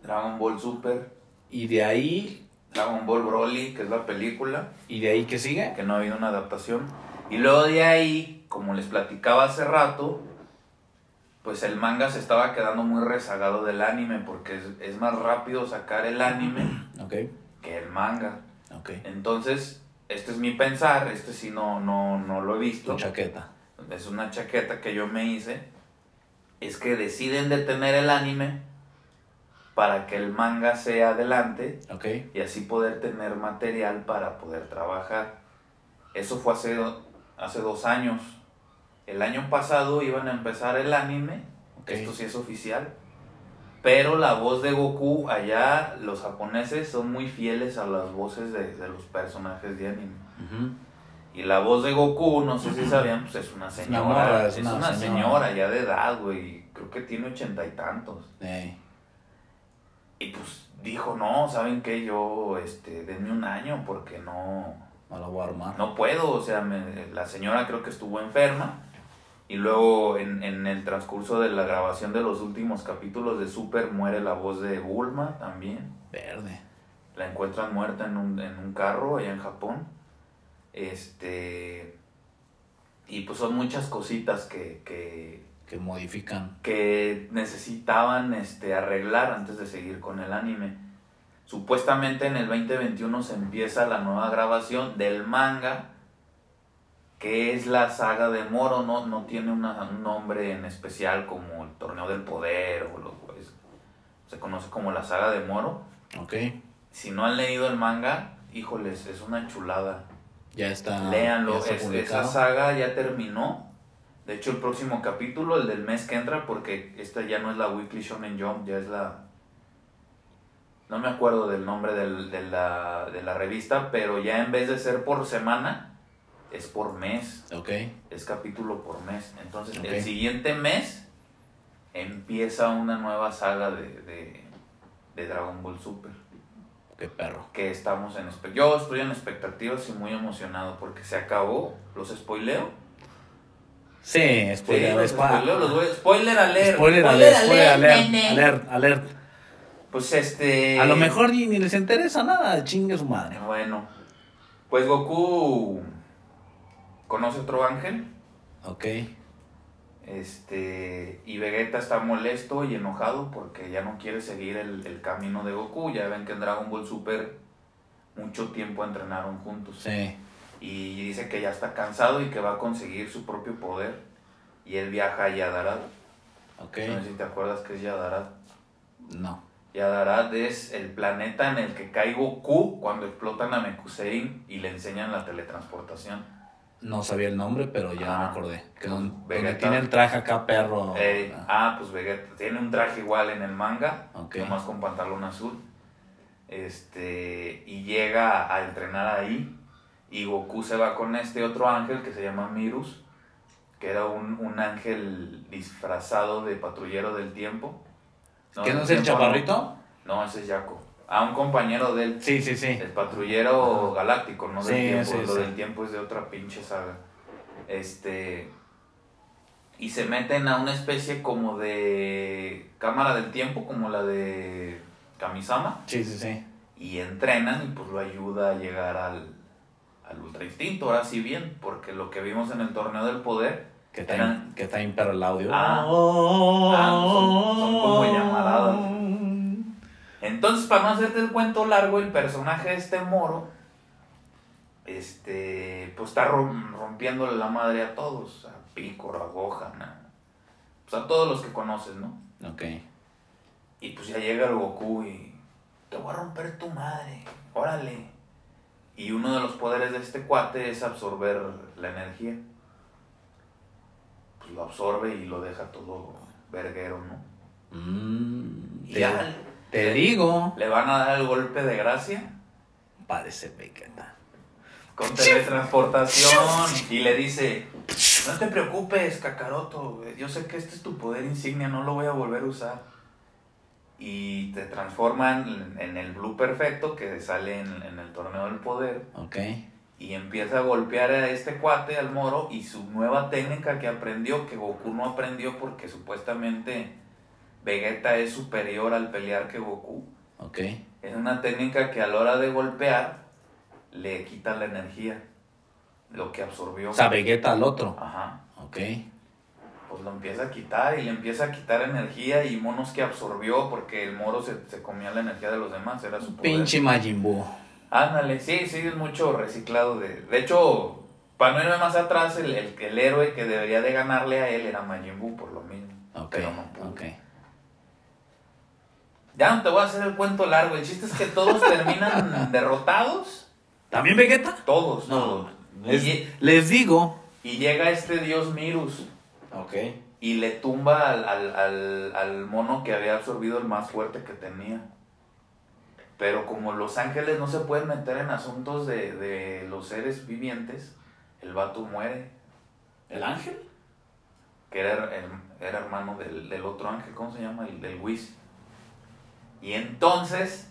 [0.01, 1.09] Dragon Ball Super,
[1.49, 5.73] Y de ahí, Dragon Ball Broly, que es la película, y de ahí que sigue.
[5.75, 6.85] que no ha habido una adaptación.
[7.29, 10.21] Y luego de ahí, como les platicaba hace rato,
[11.43, 15.67] pues el manga se estaba quedando muy rezagado del anime, porque es, es más rápido
[15.67, 17.13] sacar el anime Ok,
[17.61, 18.39] que el manga.
[18.71, 18.89] ok.
[19.03, 22.93] Entonces, este es mi pensar, este sí no, no, no lo he visto.
[22.93, 23.49] Tu chaqueta.
[23.89, 25.63] es una chaqueta que yo me hice,
[26.61, 28.61] es que deciden detener el anime
[29.75, 32.05] para que el manga sea adelante Ok.
[32.33, 35.35] y así poder tener material para poder trabajar.
[36.13, 36.77] Eso fue hace,
[37.37, 38.21] hace dos años.
[39.07, 41.43] El año pasado iban a empezar el anime,
[41.87, 42.93] esto sí es oficial,
[43.83, 48.75] pero la voz de Goku allá, los japoneses son muy fieles a las voces de,
[48.75, 50.15] de los personajes de anime.
[51.35, 54.47] Y la voz de Goku, no sé si sabían, pues es una señora.
[54.47, 55.21] es es una, una señora.
[55.21, 55.51] señora.
[55.53, 56.65] ya de edad, güey.
[56.73, 58.25] Creo que tiene ochenta y tantos.
[60.17, 62.05] Y pues dijo, no, ¿saben qué?
[62.05, 64.73] Yo, este, denme un año porque no,
[65.09, 65.77] No la voy a armar.
[65.77, 68.81] No puedo, o sea, me- la señora creo que estuvo enferma.
[69.47, 73.91] Y luego en, en el transcurso de la grabación de los últimos capítulos de Super
[73.91, 75.91] muere la voz de Bulma también.
[76.11, 76.59] Verde.
[77.15, 79.87] La encuentran muerta en un, en un carro allá en Japón.
[80.73, 81.95] Este.
[83.07, 86.57] Y pues son muchas cositas que, que, Que modifican.
[86.63, 90.75] que necesitaban este, arreglar antes de seguir con el anime.
[91.45, 95.89] Supuestamente en el 2021 se empieza la nueva grabación del manga,
[97.19, 101.63] que es la saga de Moro, no, no tiene una- un nombre en especial como
[101.63, 103.53] el Torneo del Poder o lo, pues,
[104.27, 105.81] se conoce como la saga de Moro.
[106.19, 106.33] Ok.
[106.91, 110.03] Si no han leído el manga, híjoles, es una chulada.
[110.55, 111.09] Ya está.
[111.09, 113.69] Léanlo, ya está es- esa saga ya terminó.
[114.25, 117.57] De hecho, el próximo capítulo, el del mes que entra, porque esta ya no es
[117.57, 119.24] la Weekly Shonen Jump, ya es la...
[120.89, 124.67] No me acuerdo del nombre del- de, la, de la revista, pero ya en vez
[124.69, 125.97] de ser por semana,
[126.51, 127.69] es por mes, Ok.
[128.11, 129.33] es capítulo por mes.
[129.43, 131.07] Entonces, el siguiente mes
[131.93, 134.43] empieza una nueva saga de, de,
[135.15, 136.11] de Dragon Ball Super
[136.97, 137.47] Qué perro.
[137.51, 142.69] que estamos en yo estoy en expectativas y muy emocionado porque se acabó los spoileo
[144.01, 144.91] Sí, spoiler.
[144.91, 148.29] Sí, los spa- spoileo, los voy- spoiler alert Spoiler alert, spoiler alert, nene.
[148.29, 149.03] alert, alert.
[149.95, 153.39] Pues este A lo mejor ni, ni les interesa nada, chingue su madre.
[153.45, 153.87] bueno
[154.69, 155.81] pues Goku
[157.07, 158.05] conoce otro ángel
[158.65, 158.85] Ok.
[160.05, 165.43] este y Vegeta está molesto y enojado porque ya no quiere seguir el, el camino
[165.45, 167.37] de Goku ya ven que en Dragon Ball Super
[168.17, 170.15] mucho tiempo entrenaron juntos Sí.
[170.59, 173.99] y dice que ya está cansado y que va a conseguir su propio poder.
[174.65, 175.79] Y él viaja a Yadarat.
[176.59, 176.77] Ok.
[176.87, 178.27] No sé si te acuerdas que es Yadarat.
[179.15, 179.43] No.
[179.75, 184.69] Yadarat es el planeta en el que cae Goku cuando explotan a Mekusein y le
[184.69, 186.23] enseñan la teletransportación.
[186.81, 188.63] No sabía el nombre, pero ya Ah, me acordé.
[188.79, 189.57] Que don- donde Vegeta.
[189.57, 190.93] tiene el traje acá, perro.
[190.97, 194.37] Eh, Ah, ah, pues Vegeta tiene un traje igual en el manga, Ok.
[194.37, 195.59] nomás con pantalón azul.
[196.47, 199.57] Este, y llega a entrenar ahí.
[200.11, 203.03] Y Goku se va con este otro ángel que se llama Mirus,
[203.79, 207.83] que era un, un ángel disfrazado de patrullero del tiempo.
[208.63, 209.75] ¿Que no del es el chaparrito?
[210.05, 210.81] No, ese es Yaco.
[211.07, 212.17] A un compañero de él.
[212.21, 212.67] Sí, sí, sí.
[212.67, 215.11] El patrullero galáctico, no del Sí, tiempo.
[215.11, 215.39] sí, Lo sí.
[215.41, 216.97] del tiempo es de otra pinche saga.
[217.67, 218.49] Este.
[219.77, 224.79] Y se meten a una especie como de cámara del tiempo, como la de
[225.19, 225.81] Kamisama.
[225.85, 226.45] Sí, sí, sí.
[226.77, 229.27] Y entrenan y pues lo ayuda a llegar al,
[230.09, 230.87] al ultra instinto.
[230.89, 233.74] Ahora sí bien, porque lo que vimos en el torneo del poder.
[233.95, 235.49] Que está, Eran- que está el audio.
[235.53, 235.85] Ah.
[235.87, 238.75] Ah, son- son como llamaradas.
[240.21, 243.47] Entonces, para no hacerte el cuento largo, el personaje de este moro,
[244.85, 249.95] este, pues está rom- rompiéndole la madre a todos, a Picoro, a Gohan, a,
[250.89, 252.17] pues a todos los que conoces, ¿no?
[252.47, 252.63] Ok.
[253.79, 255.33] Y pues ya llega el Goku y
[255.89, 257.23] te voy a romper tu madre,
[257.53, 258.07] órale.
[258.97, 261.41] Y uno de los poderes de este cuate es absorber
[261.77, 262.35] la energía.
[264.45, 266.13] Pues lo absorbe y lo deja todo
[266.51, 267.77] verguero, ¿no?
[267.77, 269.35] Mm, Y te, ya
[269.71, 270.53] te digo.
[270.57, 272.31] le van a dar el golpe de gracia
[273.07, 274.15] Parece Vegeta.
[274.95, 277.67] con teletransportación y le dice,
[278.27, 282.05] no te preocupes, Kakaroto, yo sé que este es tu poder insignia, no lo voy
[282.05, 282.83] a volver a usar.
[283.99, 289.05] Y te transforman en el Blue Perfecto que sale en, en el torneo del poder
[289.15, 289.37] Ok.
[289.97, 294.47] Y empieza a golpear a este cuate, al moro, y su nueva técnica que aprendió,
[294.47, 296.93] que Goku no aprendió porque supuestamente
[297.63, 300.03] Vegeta es superior al pelear que Goku.
[300.37, 300.59] Ok.
[301.01, 303.25] Es una técnica que a la hora de golpear
[303.91, 305.23] le quita la energía,
[306.11, 306.91] lo que absorbió.
[306.91, 307.95] O sea, Vegeta al otro.
[307.99, 308.41] Ajá.
[308.57, 308.77] Ok.
[309.89, 313.69] Pues lo empieza a quitar y le empieza a quitar energía y monos que absorbió
[313.69, 316.51] porque el moro se, se comía la energía de los demás, era su poder.
[316.51, 317.45] Pinche Majin Buu.
[317.95, 320.21] Ándale, sí, sí, es mucho reciclado de...
[320.29, 321.03] De hecho,
[321.37, 324.65] para no irme más atrás, el, el, el héroe que debería de ganarle a él
[324.65, 325.93] era Majin Buu por lo mismo.
[326.13, 326.29] Ok.
[326.31, 326.65] Pero no.
[329.37, 332.51] Ya no te voy a hacer el cuento largo, el chiste es que todos terminan
[332.51, 333.47] derrotados.
[333.89, 334.55] ¿También Vegeta?
[334.65, 335.19] Todos, No.
[335.19, 335.51] todos.
[336.39, 337.19] Les digo.
[337.43, 339.05] y llega este dios Mirus
[339.53, 339.73] Ok.
[340.19, 344.33] y le tumba al, al, al, al mono que había absorbido el más fuerte que
[344.33, 344.81] tenía.
[346.17, 350.95] Pero como los ángeles no se pueden meter en asuntos de, de los seres vivientes,
[351.41, 352.29] el vato muere.
[353.09, 353.65] ¿El ángel?
[354.75, 355.09] que era,
[355.61, 357.65] era hermano del, del otro ángel, ¿cómo se llama?
[357.65, 358.35] El del Whis.
[359.61, 360.69] Y entonces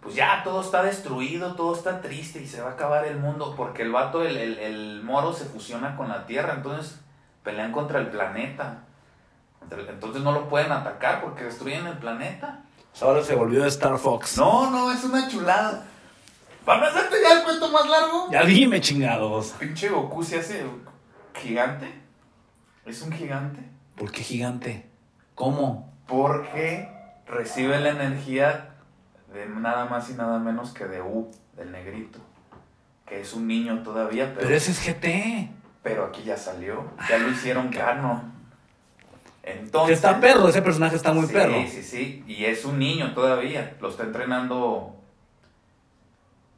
[0.00, 3.54] pues ya todo está destruido, todo está triste y se va a acabar el mundo
[3.56, 7.00] porque el vato, el, el, el moro se fusiona con la Tierra, entonces
[7.44, 8.82] pelean contra el planeta.
[9.70, 12.64] Entonces no lo pueden atacar porque destruyen el planeta.
[13.00, 14.36] Ahora se volvió Star Fox.
[14.38, 15.86] No, no, es una chulada.
[16.64, 18.28] ¿Van a hacerte ya el cuento más largo?
[18.30, 19.54] Ya dime, chingados.
[19.58, 20.64] Pinche Goku se hace
[21.34, 21.92] gigante.
[22.84, 23.60] ¿Es un gigante?
[23.96, 24.86] ¿Por qué gigante?
[25.34, 25.92] ¿Cómo?
[26.06, 26.88] Porque
[27.26, 28.74] recibe la energía
[29.32, 32.20] de nada más y nada menos que de U, del negrito.
[33.06, 34.46] Que es un niño todavía, pero.
[34.46, 35.50] Pero ese es GT.
[35.82, 36.90] Pero aquí ya salió.
[37.08, 38.32] Ya lo hicieron canon.
[39.42, 39.96] Entonces.
[39.96, 41.54] Está perro, ese personaje está muy sí, perro.
[41.68, 43.76] Sí, sí, Y es un niño todavía.
[43.80, 44.96] Lo está entrenando.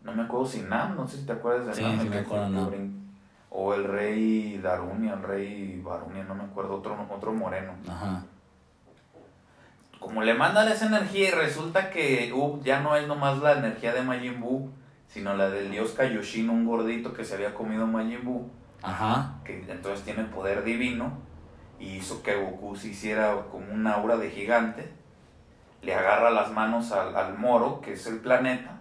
[0.02, 2.00] No me acuerdo si Nam, no sé si te acuerdas de Sí, Nam.
[2.02, 2.72] sí me acuerdo.
[3.56, 7.72] O el rey Darunia, el rey Barunia, no me acuerdo, otro, otro moreno.
[7.88, 8.24] Ajá.
[10.00, 13.94] Como le mandan esa energía y resulta que Up ya no es nomás la energía
[13.94, 14.70] de Majin Buu,
[15.08, 18.50] sino la del dios Kaioshin, un gordito que se había comido Majin Buu,
[18.82, 19.36] Ajá.
[19.44, 21.12] que entonces tiene poder divino,
[21.78, 24.90] y hizo que Goku se hiciera como un aura de gigante,
[25.82, 28.78] le agarra las manos al, al moro, que es el planeta,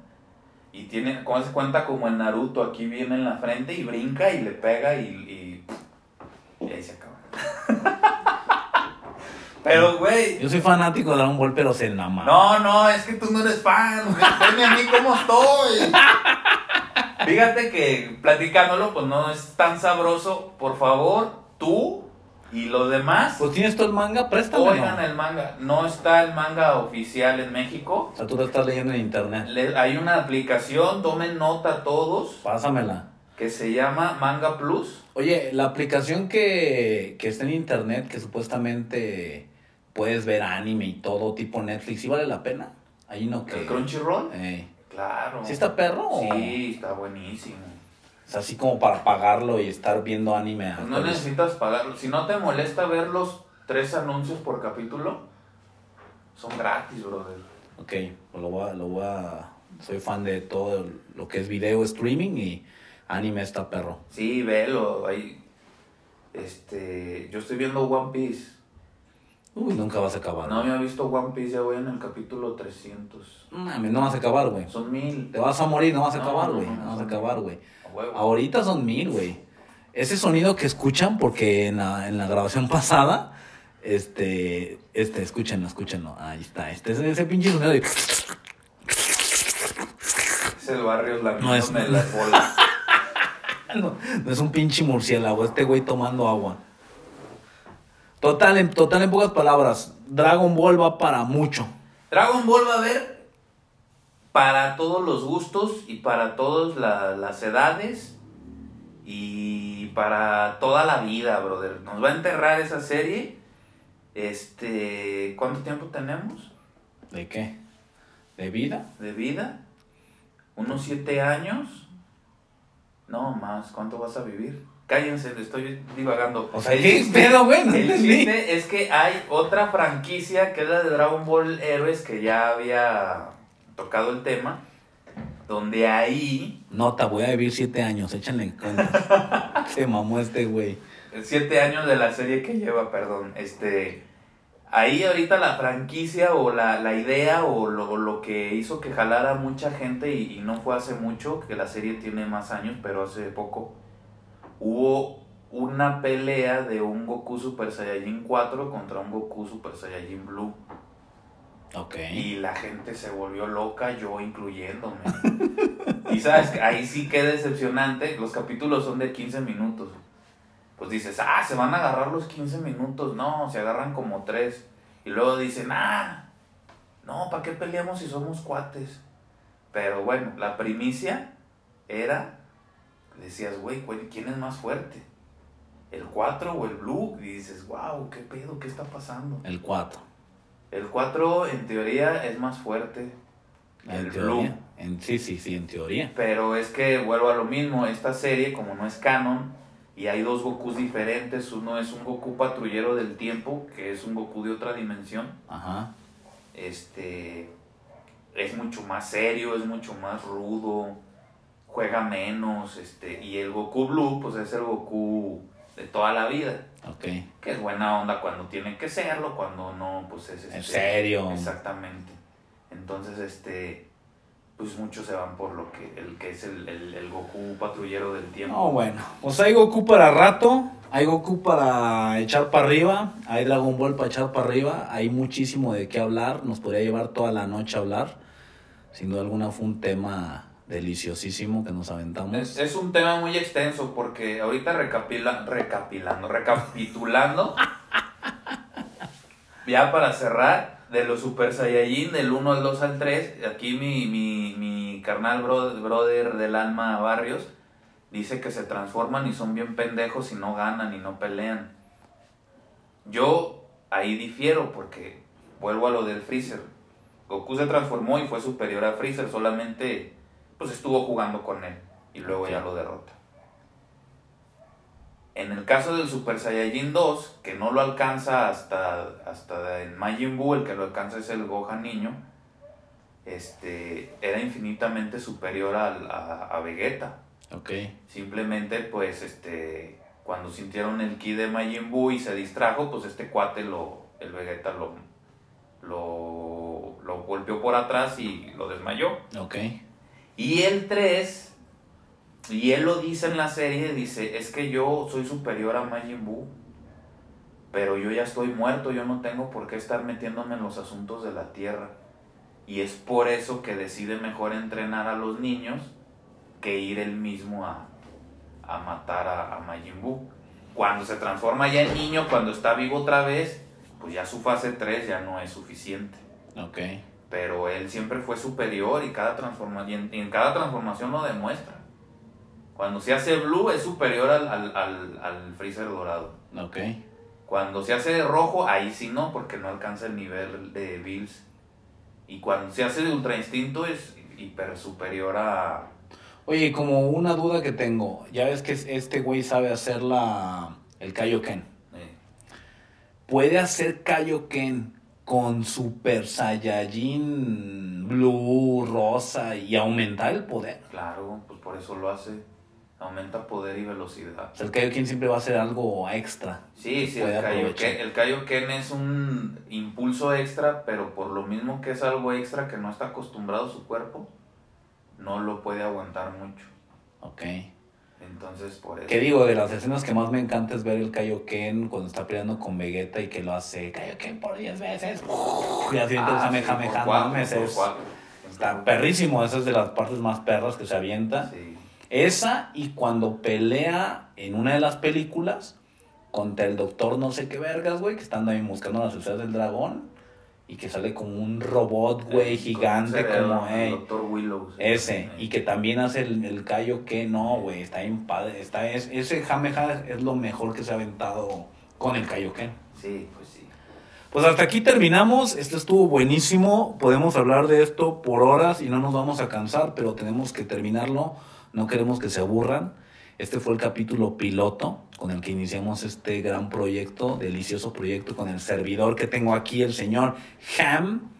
[0.72, 4.32] y tiene, como se cuenta como el Naruto, aquí viene en la frente y brinca
[4.32, 7.14] y le pega y, y, y ahí se acaba.
[9.64, 12.26] Pero, güey, Yo soy fanático de Dragon Ball, pero se enamora.
[12.26, 14.04] no, no, es que tú no eres fan.
[14.52, 15.90] Dime a mí cómo estoy.
[17.26, 20.52] Fíjate que platicándolo, pues no es tan sabroso.
[20.60, 22.04] Por favor, tú
[22.54, 24.72] y los demás Pues tienes todo el manga, préstamelo.
[24.72, 25.56] oigan el manga.
[25.60, 28.12] No está el manga oficial en México.
[28.14, 29.48] O sea, tú lo estás leyendo en internet.
[29.48, 33.08] Le- hay una aplicación, tomen nota todos, Pásamela.
[33.38, 35.04] que se llama Manga Plus.
[35.16, 39.48] Oye, la aplicación que, que está en internet, que supuestamente
[39.94, 42.70] puedes ver anime y todo, tipo Netflix, ¿sí vale la pena?
[43.08, 43.60] Ahí no que...
[43.62, 44.30] El Crunchyroll.
[44.34, 45.42] Eh, Claro.
[45.44, 46.08] ¿Sí está perro?
[46.08, 47.56] o- Sí, está buenísimo.
[48.26, 50.74] O sea, así como para pagarlo y estar viendo anime.
[50.88, 51.96] No necesitas pagarlo.
[51.96, 55.22] Si no te molesta ver los tres anuncios por capítulo,
[56.36, 57.38] son gratis, brother.
[57.78, 57.92] Ok,
[58.32, 59.50] pues lo voy a, lo voy a...
[59.82, 62.66] Soy fan de todo lo que es video streaming y
[63.08, 64.00] anime está perro.
[64.12, 65.06] Sí, velo.
[65.08, 65.44] Ahí,
[66.34, 68.52] este, yo estoy viendo One Piece.
[69.56, 70.50] Uy, nunca vas a acabar.
[70.50, 73.48] No había visto One Piece, ya voy en el capítulo 300.
[73.52, 74.68] Mames, no vas a acabar, güey.
[74.70, 75.32] Son mil.
[75.32, 76.68] Te vas a morir, no vas a No, acabar, no, güey.
[76.68, 77.60] no, No vas a acabar, güey.
[77.94, 78.18] Huevo.
[78.18, 79.40] Ahorita son mil, güey.
[79.94, 83.34] Ese sonido que escuchan, porque en la, en la grabación pasada,
[83.84, 86.16] este, este, escúchenlo, escúchenlo.
[86.20, 87.78] Ahí está, este es ese pinche sonido de...
[90.58, 92.56] Es el barrio No es- lamiéndome las bolas.
[93.76, 96.58] No, no es un pinche murciélago, este güey tomando agua.
[98.20, 101.66] Total, en, total, en pocas palabras, Dragon Ball va para mucho.
[102.12, 103.13] Dragon Ball va a haber
[104.34, 108.18] para todos los gustos y para todas la- las edades
[109.06, 111.80] y para toda la vida, brother.
[111.82, 113.38] Nos va a enterrar esa serie.
[114.16, 116.52] Este, ¿cuánto tiempo tenemos
[117.12, 117.58] ¿De qué?
[118.38, 118.86] ¿De vida?
[119.00, 119.60] de vida?
[120.56, 121.88] ¿Unos siete años?
[123.08, 123.72] No, más.
[123.72, 124.66] ¿Cuánto vas a vivir?
[124.88, 126.50] Cállense, estoy divagando.
[126.54, 127.66] O sea, El ¿qué chiste- pedo, güey?
[127.66, 132.02] No el chiste es que hay otra franquicia que es la de Dragon Ball Héroes
[132.02, 133.30] que ya había
[133.76, 134.62] tocado el tema.
[135.48, 139.66] Donde ahí, Nota, voy a vivir siete años, échenle en cuenta.
[139.68, 140.78] Se mamó este güey.
[141.22, 144.04] siete años de la serie que lleva, perdón, este.
[144.72, 149.36] Ahí ahorita la franquicia o la, la idea o lo, lo que hizo que jalara
[149.36, 153.04] mucha gente y, y no fue hace mucho, que la serie tiene más años, pero
[153.04, 153.76] hace poco,
[154.60, 160.52] hubo una pelea de un Goku Super Saiyajin 4 contra un Goku Super Saiyajin Blue.
[162.12, 164.98] Y la gente se volvió loca, yo incluyéndome.
[166.12, 168.16] y sabes, ahí sí que decepcionante.
[168.20, 169.90] Los capítulos son de 15 minutos.
[170.78, 173.16] Pues dices, ah, se van a agarrar los 15 minutos.
[173.16, 174.68] No, se agarran como 3.
[175.06, 176.30] Y luego dicen, ah,
[177.06, 179.02] no, ¿para qué peleamos si somos cuates?
[179.72, 181.34] Pero bueno, la primicia
[181.88, 182.40] era,
[183.20, 185.02] decías, güey, ¿quién es más fuerte?
[185.92, 187.18] ¿El 4 o el Blue?
[187.20, 188.60] Y dices, wow, ¿qué pedo?
[188.60, 189.42] ¿Qué está pasando?
[189.44, 190.13] El 4.
[190.74, 193.12] El 4 en teoría es más fuerte.
[193.88, 194.58] En El teoría.
[194.78, 196.12] En, sí, sí, sí, en teoría.
[196.16, 199.54] Pero es que vuelvo a lo mismo, esta serie como no es canon
[199.96, 204.16] y hay dos Gokus diferentes, uno es un Goku patrullero del tiempo, que es un
[204.16, 205.94] Goku de otra dimensión, Ajá.
[206.56, 207.50] este
[208.36, 210.98] es mucho más serio, es mucho más rudo,
[211.68, 215.42] juega menos, este y el Goku Blue pues es el Goku
[215.76, 217.06] de toda la vida, Ok.
[217.42, 221.32] que es buena onda cuando tiene que serlo, cuando no pues es En este, serio.
[221.32, 222.12] Exactamente.
[222.72, 223.88] Entonces, este,
[224.58, 228.14] pues muchos se van por lo que el que es el, el, el Goku patrullero
[228.14, 228.56] del tiempo.
[228.56, 233.78] No, bueno, pues hay Goku para rato, hay Goku para echar para arriba, hay Dragon
[233.78, 237.48] Ball para echar para arriba, hay muchísimo de qué hablar, nos podría llevar toda la
[237.48, 238.18] noche a hablar.
[238.92, 242.58] Sin duda alguna fue un tema deliciosísimo que nos aventamos.
[242.58, 247.56] Es, un tema muy extenso porque ahorita recapila, recapilando, recapitulando,
[249.68, 254.06] ya para cerrar, de los Super Saiyajin, del 1 al 2 al 3, aquí mi,
[254.06, 257.48] mi, mi carnal bro- brother del alma Barrios
[258.12, 261.72] dice que se transforman y son bien pendejos y no ganan y no pelean.
[263.06, 265.24] Yo ahí difiero porque
[265.60, 266.62] vuelvo a lo del Freezer.
[267.28, 270.14] Goku se transformó y fue superior a Freezer, solamente
[270.58, 271.76] pues estuvo jugando con él
[272.14, 273.14] y luego ya lo derrota.
[275.36, 280.38] En el caso del Super Saiyajin 2, que no lo alcanza hasta, hasta en Majin
[280.38, 282.16] Buu, el que lo alcanza es el Gohan niño,
[283.26, 287.18] este, era infinitamente superior al- a, a Vegeta.
[287.52, 287.72] Ok,
[288.08, 293.30] Simplemente, pues, este, cuando sintieron el ki de Majin Buu y se distrajo, pues este
[293.30, 294.94] cuate, lo, el Vegeta, lo,
[295.82, 299.18] lo, lo golpeó por atrás y lo desmayó.
[300.36, 301.56] Y el 3,
[302.50, 306.26] y él lo dice en la serie, dice, es que yo soy superior a Majin
[306.26, 306.48] Buu,
[307.72, 311.24] pero yo ya estoy muerto, yo no tengo por qué estar metiéndome en los asuntos
[311.24, 311.92] de la Tierra.
[312.66, 315.82] Y es por eso que decide mejor entrenar a los niños
[316.62, 317.88] que ir él mismo a,
[318.64, 320.30] a matar a, a Majin Buu.
[320.74, 323.64] Cuando se transforma ya en niño, cuando está vivo otra vez,
[324.00, 326.24] pues ya su fase 3 ya no es suficiente
[326.58, 326.78] ok.
[327.34, 331.80] Pero él siempre fue superior y cada transforma y en, cada transformación lo demuestra.
[332.76, 336.36] Cuando se hace blue es superior al, al, al, al freezer dorado.
[336.56, 336.78] Ok.
[337.48, 341.44] Cuando se hace rojo, ahí sí no, porque no alcanza el nivel de Bills.
[342.28, 345.88] Y cuando se hace de ultra instinto es hiper superior a...
[346.46, 351.14] Oye, como una duda que tengo, ya ves que este güey sabe hacer la, el
[351.14, 351.64] Kaioken.
[351.96, 352.14] eh,
[353.26, 360.82] ¿Puede hacer Kaioken con Super Saiyajin Blue, Rosa y aumentar el poder?
[360.92, 362.32] claro, pues por eso lo hace.
[363.00, 364.52] Aumenta poder y velocidad.
[364.54, 366.62] O sea, el Kaioken siempre va a ser algo extra.
[366.74, 367.42] Sí, sí, el.
[367.42, 372.70] Kaioken, el Kaioken es un impulso extra, pero por lo mismo que es algo extra
[372.70, 374.30] que no está acostumbrado su cuerpo,
[375.18, 376.66] no lo puede aguantar mucho.
[377.20, 377.42] Ok.
[378.30, 379.08] Entonces, por eso.
[379.08, 382.26] Que digo, de las escenas que más me encanta es ver el Kaioken cuando está
[382.28, 385.24] peleando con Vegeta y que lo hace Kaioken por 10 veces.
[385.92, 388.02] Y así Ah, sí, jame, por jame, cuatro, mames, por es- cuatro.
[388.50, 391.50] Está perrísimo, esa es de las partes más perras que se avienta.
[391.52, 391.76] Sí.
[392.10, 395.76] Esa y cuando pelea en una de las películas
[396.32, 399.52] contra el doctor no sé qué vergas, güey, que están ahí buscando las esferas del
[399.54, 400.04] dragón
[400.68, 404.22] y que sale como un robot, güey, gigante como, eh, Dr.
[404.22, 404.74] Willows.
[404.80, 408.62] ese, Eh, y que también hace el, el callo que no, güey, está bien padre,
[408.62, 411.66] está, es, ese Jameja es lo mejor que se ha aventado
[411.98, 412.72] con el Kaioken.
[413.00, 413.68] Sí, pues sí.
[414.32, 419.00] Pues hasta aquí terminamos, esto estuvo buenísimo, podemos hablar de esto por horas y no
[419.00, 421.36] nos vamos a cansar, pero tenemos que terminarlo,
[421.72, 422.94] no queremos que se aburran.
[423.38, 428.50] Este fue el capítulo piloto con el que iniciamos este gran proyecto, delicioso proyecto con
[428.50, 430.36] el servidor que tengo aquí, el señor
[430.78, 431.32] Ham.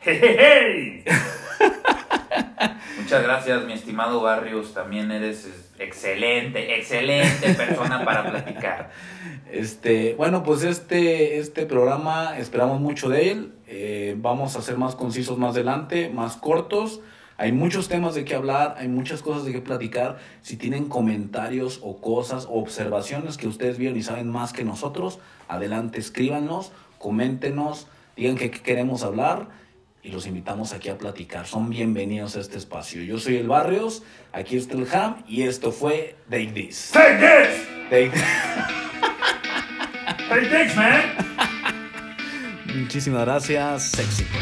[0.00, 1.04] ¡Hey!
[3.00, 4.74] Muchas gracias, mi estimado Barrios.
[4.74, 8.90] También eres es, excelente, excelente persona para platicar.
[9.48, 13.52] Este, bueno, pues este, este programa esperamos mucho de él.
[13.68, 17.00] Eh, vamos a ser más concisos más adelante, más cortos.
[17.40, 20.18] Hay muchos temas de qué hablar, hay muchas cosas de qué platicar.
[20.42, 25.20] Si tienen comentarios o cosas o observaciones que ustedes vieron y saben más que nosotros,
[25.46, 27.86] adelante escríbanos, coméntenos,
[28.16, 29.50] digan qué queremos hablar
[30.02, 31.46] y los invitamos aquí a platicar.
[31.46, 33.04] Son bienvenidos a este espacio.
[33.04, 36.90] Yo soy el Barrios, aquí está el Ham y esto fue Take This.
[36.92, 37.68] ¡Take this!
[37.88, 38.20] Take-
[40.28, 41.02] ¡Take this, man!
[42.82, 44.36] Muchísimas gracias, éxito.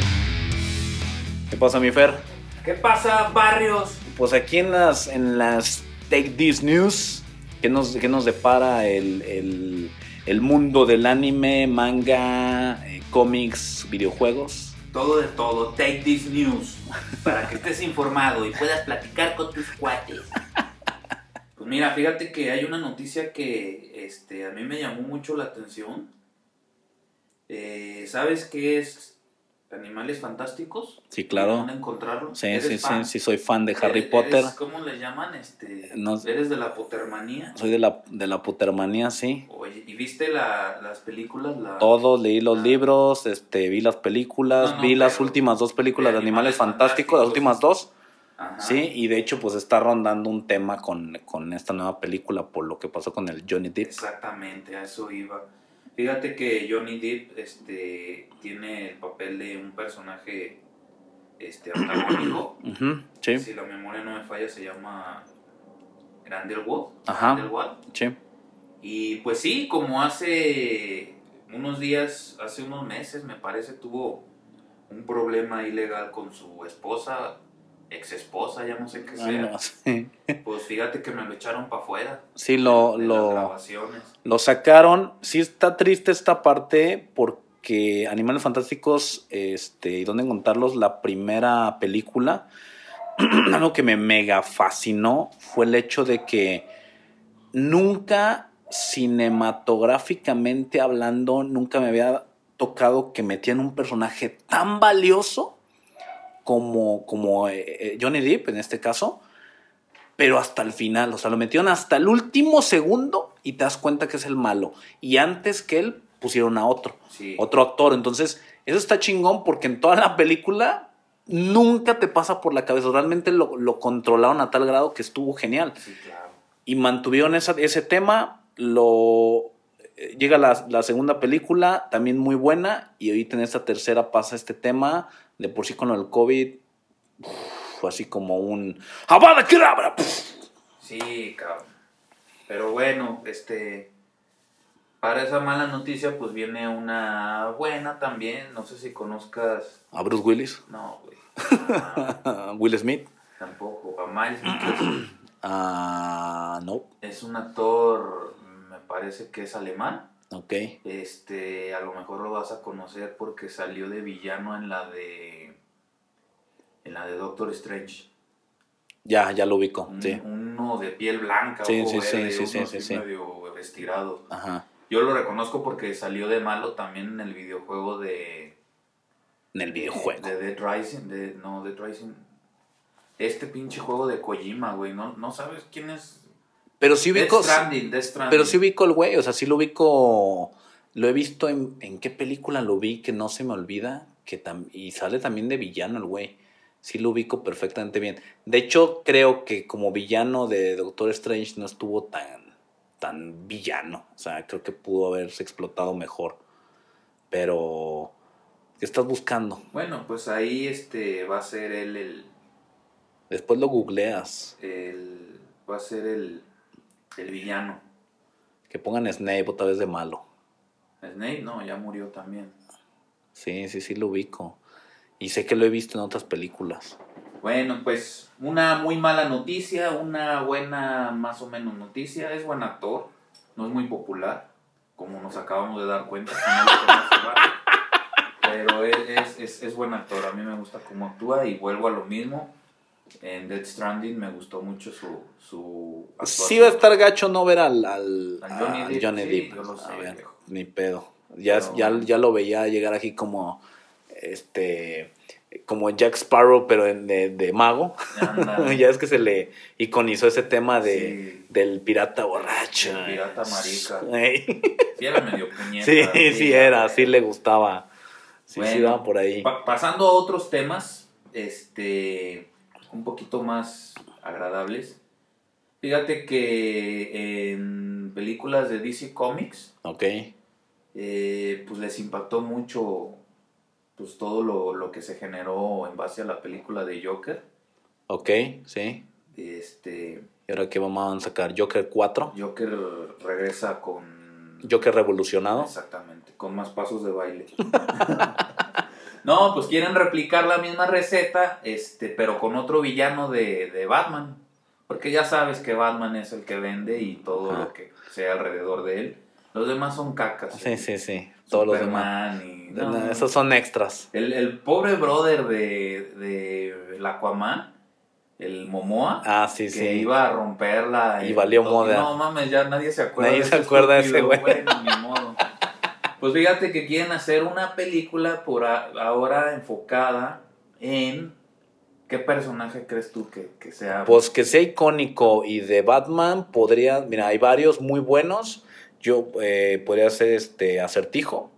[1.51, 2.36] ¿Qué pasa, mi Fer?
[2.66, 3.96] ¿Qué pasa, Barrios?
[4.18, 7.22] Pues aquí en las, en las Take This News,
[7.62, 9.90] ¿qué nos, qué nos depara el, el-
[10.26, 14.74] el mundo del anime, manga, eh, cómics, videojuegos?
[14.92, 16.76] Todo de todo, Take This News,
[17.22, 20.22] para que estés informado y puedas platicar con tus cuates.
[21.54, 25.44] Pues mira, fíjate que hay una noticia que este, a mí me llamó mucho la
[25.44, 26.10] atención.
[27.48, 29.15] Eh, ¿Sabes qué es
[29.70, 31.02] Animales Fantásticos.
[31.08, 31.56] Sí, claro.
[31.58, 32.34] ¿Dónde encontrarlo?
[32.34, 33.04] Sí, ¿Eres sí, fan?
[33.04, 34.44] sí, sí, soy fan de Harry ¿Eres- Potter.
[34.56, 35.34] ¿Cómo le llaman?
[35.34, 37.52] Este, No- ¿Eres de la Pottermanía?
[37.56, 39.46] Soy de la, de la putermanía, sí.
[39.48, 41.56] Oye, ¿y viste la- las películas?
[41.58, 41.78] La...
[41.78, 42.62] Todos, leí los Ah.
[42.62, 46.78] libros, este, vi las películas, No, no, vi las últimas dos películas de Animales Animales
[46.78, 47.92] Fantásticos, las últimas dos,
[48.38, 48.58] Ajá.
[48.60, 52.66] sí, y de hecho pues está rondando un tema con, con esta nueva película por
[52.66, 53.88] lo que pasó con el Johnny Depp.
[53.88, 55.44] Exactamente, a eso iba.
[55.97, 60.61] Fíjate que Johnny Depp este, tiene el papel de un personaje
[61.38, 62.59] este, antagónico.
[63.20, 65.24] Sí, Si la memoria no me falla, se llama
[66.24, 66.90] Grandelwald.
[67.07, 67.76] Ajá.
[67.92, 68.14] Sí.
[68.82, 71.14] Y pues sí, como hace
[71.53, 74.24] unos días, hace unos meses, me parece, tuvo
[74.90, 77.38] un problema ilegal con su esposa,
[77.91, 79.43] ex esposa, ya no sé qué Ay, sea.
[79.43, 80.09] no, sí.
[80.45, 82.20] Pues fíjate que me lo echaron para afuera.
[82.34, 84.03] Sí, lo, de las lo, grabaciones.
[84.24, 85.12] lo sacaron.
[85.22, 92.49] Sí está triste esta parte porque Animales Fantásticos, este, y dónde encontrarlos, la primera película,
[93.53, 96.66] algo que me mega fascinó fue el hecho de que
[97.53, 102.24] nunca cinematográficamente hablando, nunca me había
[102.57, 105.55] tocado que metían un personaje tan valioso
[106.47, 109.20] como, como eh, eh, Johnny Depp en este caso,
[110.16, 113.76] pero hasta el final, o sea, lo metieron hasta el último segundo y te das
[113.76, 114.72] cuenta que es el malo.
[115.03, 117.34] Y antes que él pusieron a otro, Sí.
[117.38, 117.92] otro actor.
[117.92, 120.88] Entonces, eso está chingón porque en toda la película
[121.26, 122.88] nunca te pasa por la cabeza.
[122.92, 125.72] Realmente lo, lo controlaron a tal grado que estuvo genial.
[125.76, 126.30] Sí, claro.
[126.64, 128.42] Y mantuvieron esa- ese tema.
[128.57, 129.51] Lo
[129.97, 132.94] eh, llega la, la segunda película, también muy buena.
[132.99, 135.09] Y ahorita en esta tercera pasa este tema.
[135.39, 136.55] De por sí con el COVID.
[137.80, 138.78] Fue así como un.
[139.09, 139.95] ¡Avada Kedavra!
[140.80, 141.66] Sí, cabrón.
[142.49, 143.93] Pero bueno, este.
[145.01, 148.55] Para esa mala noticia, pues viene una buena también.
[148.55, 149.84] No sé si conozcas.
[149.93, 150.62] A Bruce Willis.
[150.68, 151.16] No, güey.
[152.24, 153.07] Ah, Will Smith.
[153.39, 153.97] tampoco.
[154.01, 154.41] A Miles.
[155.49, 156.84] Ah, no.
[157.03, 158.34] Es un actor,
[158.68, 160.11] me parece que es alemán.
[160.30, 160.52] Ok.
[160.84, 165.56] Este, a lo mejor lo vas a conocer porque salió de villano en la de.
[166.84, 168.10] En la de Doctor Strange.
[169.04, 169.82] Ya, ya lo ubico.
[169.84, 170.20] Un- Sí.
[170.24, 172.96] Uno de piel blanca, Sí, ojo sí, verde, sí, sí.
[172.96, 174.26] medio estirado.
[174.30, 174.66] Ajá.
[174.90, 178.56] Yo lo reconozco porque salió de malo también en el videojuego de.
[179.54, 180.26] En el videojuego.
[180.26, 181.08] De Dead Rising.
[181.08, 182.12] De, no, Dead Rising.
[183.18, 184.92] Este pinche juego de Kojima, güey.
[184.92, 186.22] ¿No, no sabes quién es?
[186.78, 187.42] Pero sí ubico.
[187.42, 188.30] Stranding, Stranding.
[188.30, 189.16] Pero sí ubico el güey.
[189.16, 190.52] O sea, sí lo ubico.
[190.94, 191.76] Lo he visto en.
[191.80, 193.02] ¿En qué película lo vi?
[193.02, 194.06] Que no se me olvida.
[194.24, 196.36] Que tam- y sale también de villano el güey.
[196.80, 198.20] Sí lo ubico perfectamente bien.
[198.44, 202.54] De hecho, creo que como villano de Doctor Strange no estuvo tan.
[202.98, 204.06] tan villano.
[204.14, 206.38] O sea, creo que pudo haberse explotado mejor.
[207.30, 208.12] Pero.
[208.78, 209.62] ¿Qué estás buscando?
[209.72, 212.24] Bueno, pues ahí este va a ser él el.
[213.30, 214.56] Después lo googleas.
[214.60, 216.42] el va a ser el.
[217.16, 217.80] El villano.
[218.68, 220.24] Que pongan Snape otra vez de malo.
[221.00, 222.52] Snape, no, ya murió también.
[223.32, 224.58] Sí, sí, sí lo ubico.
[225.18, 226.98] Y sé que lo he visto en otras películas.
[227.42, 232.32] Bueno, pues una muy mala noticia, una buena más o menos noticia.
[232.32, 233.08] Es buen actor,
[233.56, 234.48] no es muy popular,
[234.96, 236.32] como nos acabamos de dar cuenta.
[238.42, 241.92] Pero es, es, es buen actor, a mí me gusta cómo actúa y vuelvo a
[241.92, 242.52] lo mismo.
[243.22, 246.48] En Dead Stranding me gustó mucho su, su actuación.
[246.48, 249.28] Sí va a estar gacho no ver al, al, Al Johnny a Depp, Johnny sí,
[249.40, 249.54] Depp.
[249.57, 251.09] yo lo sé, A ver, ni pedo.
[251.36, 253.61] Ya, ya, ya lo veía llegar aquí como
[254.22, 255.12] este
[255.64, 257.94] como Jack Sparrow, pero en- de, de mago.
[258.78, 260.98] Ya es que se le iconizó ese tema de,
[261.40, 261.46] Sí.
[261.48, 262.90] del pirata borracho.
[262.98, 264.00] El pirata marica.
[264.98, 265.84] Sí, era medio puñeta.
[265.86, 267.88] Sí, sí era, sí le gustaba.
[268.44, 269.42] Sí, sí daba por ahí.
[269.42, 272.48] Pa- pasando a otros temas, este,
[272.93, 275.01] un poquito más agradables.
[275.80, 280.03] Fíjate que en películas de DC Comics, Ok.
[280.95, 283.11] eh, pues les impactó mucho
[283.97, 287.43] pues todo lo, lo que se generó en base a la película de Joker.
[288.09, 288.30] Ok,
[288.66, 289.05] sí.
[289.37, 291.55] Este, ¿Y ahora qué vamos a sacar?
[291.57, 292.32] Joker 4.
[292.39, 292.70] Joker
[293.24, 294.59] regresa con...
[294.70, 295.62] Joker revolucionado.
[295.64, 297.47] Exactamente, con más pasos de baile.
[299.26, 304.36] no, pues quieren replicar la misma receta, este, pero con otro villano de, de Batman.
[304.86, 307.60] Porque ya sabes que Batman es el que vende y todo Ajá.
[307.64, 309.16] lo que sea alrededor de él.
[309.52, 310.54] Los demás son cacas.
[310.54, 311.30] Sí, sí, sí.
[311.50, 312.40] Todos los demás.
[312.44, 312.68] Y...
[312.72, 314.08] no, no, Esos son extras.
[314.12, 317.72] El, el pobre brother de, de el Aquaman,
[318.38, 319.84] el Momoa, Ah, sí, que sí.
[319.86, 321.24] iba a romperla.
[321.24, 321.96] Y en valió moda.
[321.96, 323.30] No mames, ya nadie se acuerda.
[323.30, 324.40] Nadie de se acuerda de ese güey.
[324.40, 324.70] Bueno.
[326.26, 330.40] Pues fíjate que quieren hacer una película por ahora enfocada
[330.80, 331.32] en
[332.08, 334.04] qué personaje crees tú que, que sea.
[334.04, 338.64] Pues que sea icónico y de Batman podría, mira, hay varios muy buenos.
[338.98, 341.52] Yo eh, podría ser este acertijo.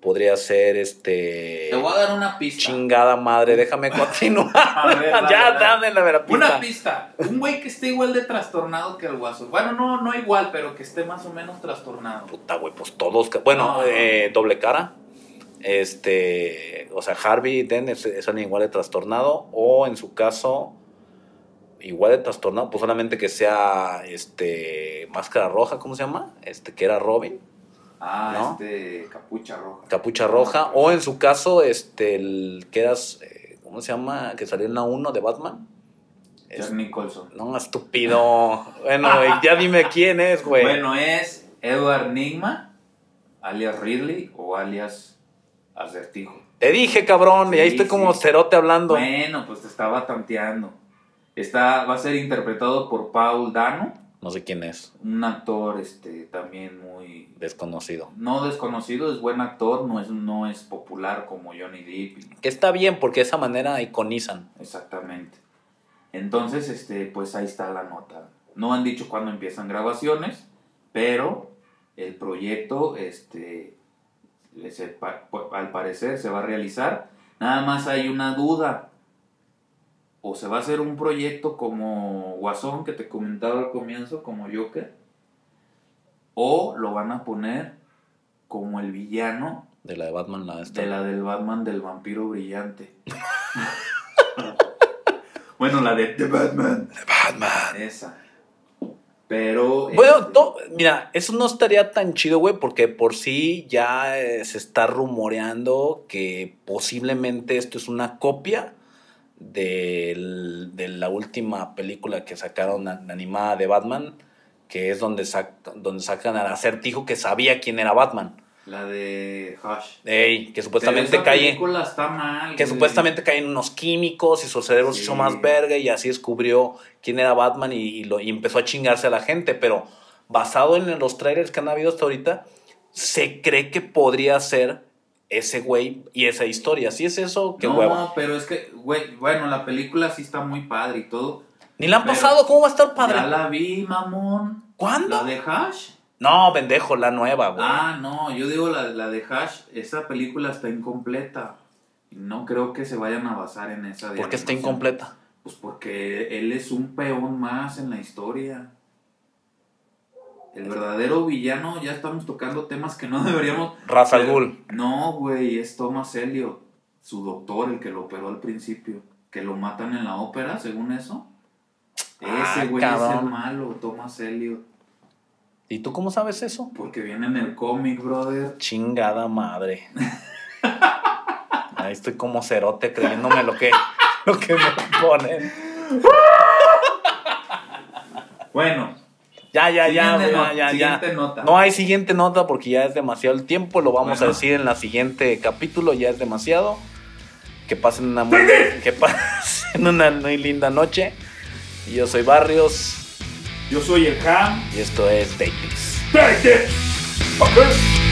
[0.00, 1.68] Podría ser este.
[1.70, 2.60] Te voy a dar una pista.
[2.62, 4.50] Chingada madre, déjame continuar.
[4.54, 5.92] A ver, dale, ya, dale.
[5.92, 6.34] dame la pista.
[6.36, 7.14] Una pista.
[7.18, 9.48] Un güey que esté igual de trastornado que el guaso.
[9.48, 12.26] Bueno, no, no igual, pero que esté más o menos trastornado.
[12.26, 13.30] Puta, güey, pues todos.
[13.42, 13.84] Bueno, No.
[13.84, 14.92] eh, doble cara.
[15.62, 16.88] Este.
[16.92, 19.48] O sea, Harvey Dent es, es alguien igual de trastornado.
[19.52, 20.74] O en su caso.
[21.80, 26.34] Igual de trastornado, pues solamente que sea este máscara roja, ¿cómo se llama?
[26.42, 27.38] Este que era Robin,
[28.00, 28.50] Ah, ¿No?
[28.52, 29.88] este capucha roja.
[29.88, 34.34] capucha roja, o en su caso, este, el que eras, eh, ¿cómo se llama?
[34.36, 35.66] Que salió en la 1 de Batman.
[36.48, 37.30] Es- Jack Nicholson.
[37.34, 38.64] no, estúpido.
[38.82, 39.08] Bueno,
[39.42, 40.62] ya dime quién es, güey.
[40.62, 42.74] Bueno, es Edward Nigma,
[43.40, 45.18] alias Ridley o alias
[45.74, 46.40] Acertijo.
[46.58, 48.94] Te dije, cabrón, y ahí Sí, estoy como cerote hablando.
[48.94, 50.72] Bueno, pues te estaba tanteando.
[51.34, 53.92] Está, va a ser interpretado por Paul Dano,
[54.26, 57.32] No sé quién es, un actor este, también muy...
[57.38, 58.10] desconocido.
[58.16, 62.40] No desconocido, es buen actor, no es, no es popular como Johnny Depp.
[62.40, 64.50] Que está bien, porque de esa manera iconizan.
[64.58, 65.38] Exactamente.
[66.12, 68.28] Entonces, este, pues ahí está la nota.
[68.56, 70.48] No han dicho cuándo empiezan grabaciones,
[70.90, 71.52] pero
[71.96, 73.76] el proyecto, este,
[75.52, 77.10] al parecer se va a realizar.
[77.38, 78.90] Nada más hay una duda.
[80.28, 84.48] O se va a hacer un proyecto como Guasón, que te comentaba al comienzo, como
[84.52, 84.92] Joker.
[86.34, 87.74] O lo van a poner
[88.48, 90.80] como el villano De la de Batman, la de esta.
[90.80, 92.92] de la del Batman del vampiro brillante.
[95.58, 96.88] bueno, la de The Batman.
[97.06, 97.76] Batman.
[97.80, 98.18] Esa.
[99.28, 99.90] Pero.
[99.94, 104.44] Bueno, este, to- mira, eso no estaría tan chido, güey, porque por sí ya eh,
[104.44, 108.72] se está rumoreando que posiblemente esto es una copia
[109.36, 114.14] del- de la última película que sacaron animada de Batman,
[114.68, 118.36] que es donde, sac- donde sacan al acertijo que sabía quién era Batman.
[118.66, 119.98] La de Hush.
[120.04, 122.56] Ey, que supuestamente cae está mal.
[122.56, 122.74] que güey.
[122.74, 127.20] supuestamente caen unos químicos y su cerebro se hizo más verga y así descubrió quién
[127.20, 129.54] era Batman y, y lo, y empezó a chingarse a la gente.
[129.54, 129.86] Pero
[130.26, 132.44] basado en los trailers que han habido hasta ahorita,
[132.90, 134.82] se cree que podría ser
[135.28, 136.90] ese güey y esa historia.
[136.90, 138.12] Si es eso, qué no, hueva.
[138.14, 141.42] pero es que, güey, bueno, la película sí está muy padre y todo.
[141.78, 143.16] Ni la han pasado, ¿cómo va a estar padre?
[143.16, 144.64] Ya la vi, mamón.
[144.76, 145.08] ¿Cuándo?
[145.08, 145.90] ¿La de Hush?
[146.18, 147.64] No, pendejo, la nueva, güey.
[147.66, 151.56] Ah, no, yo digo la, la de Hash, esa película está incompleta.
[152.10, 155.16] No creo que se vayan a basar en esa ¿Por qué está incompleta?
[155.42, 158.70] Pues porque él es un peón más en la historia.
[160.56, 163.74] El verdadero villano, ya estamos tocando temas que no deberíamos.
[163.86, 164.64] Ghul.
[164.72, 166.60] No, güey, es Thomas Elliot,
[167.02, 169.02] su doctor, el que lo operó al principio.
[169.30, 171.26] Que lo matan en la ópera, según eso.
[172.22, 174.60] Ah, Ese güey es el malo, Thomas Elliot.
[175.68, 176.70] ¿Y tú cómo sabes eso?
[176.74, 178.56] Porque viene en el cómic, brother.
[178.56, 179.88] Chingada madre.
[181.76, 183.70] Ahí estoy como cerote creyéndome lo que,
[184.24, 184.60] lo que me
[185.02, 185.52] ponen.
[188.54, 188.94] Bueno,
[189.56, 191.42] Ya, ya, ya, Siguiente ya, ya, nota.
[191.44, 193.80] No hay siguiente nota porque ya es demasiado el tiempo.
[193.80, 195.94] Lo vamos a decir en la siguiente capítulo.
[195.94, 196.78] Ya es demasiado.
[197.66, 198.38] Que pasen una muy,
[198.84, 201.12] que pasen una muy linda noche.
[201.88, 203.06] Y yo soy Barrios
[203.70, 204.62] yo soy el Ham.
[204.76, 205.30] y esto es.
[205.36, 206.70] Take it.
[207.40, 208.05] Okay.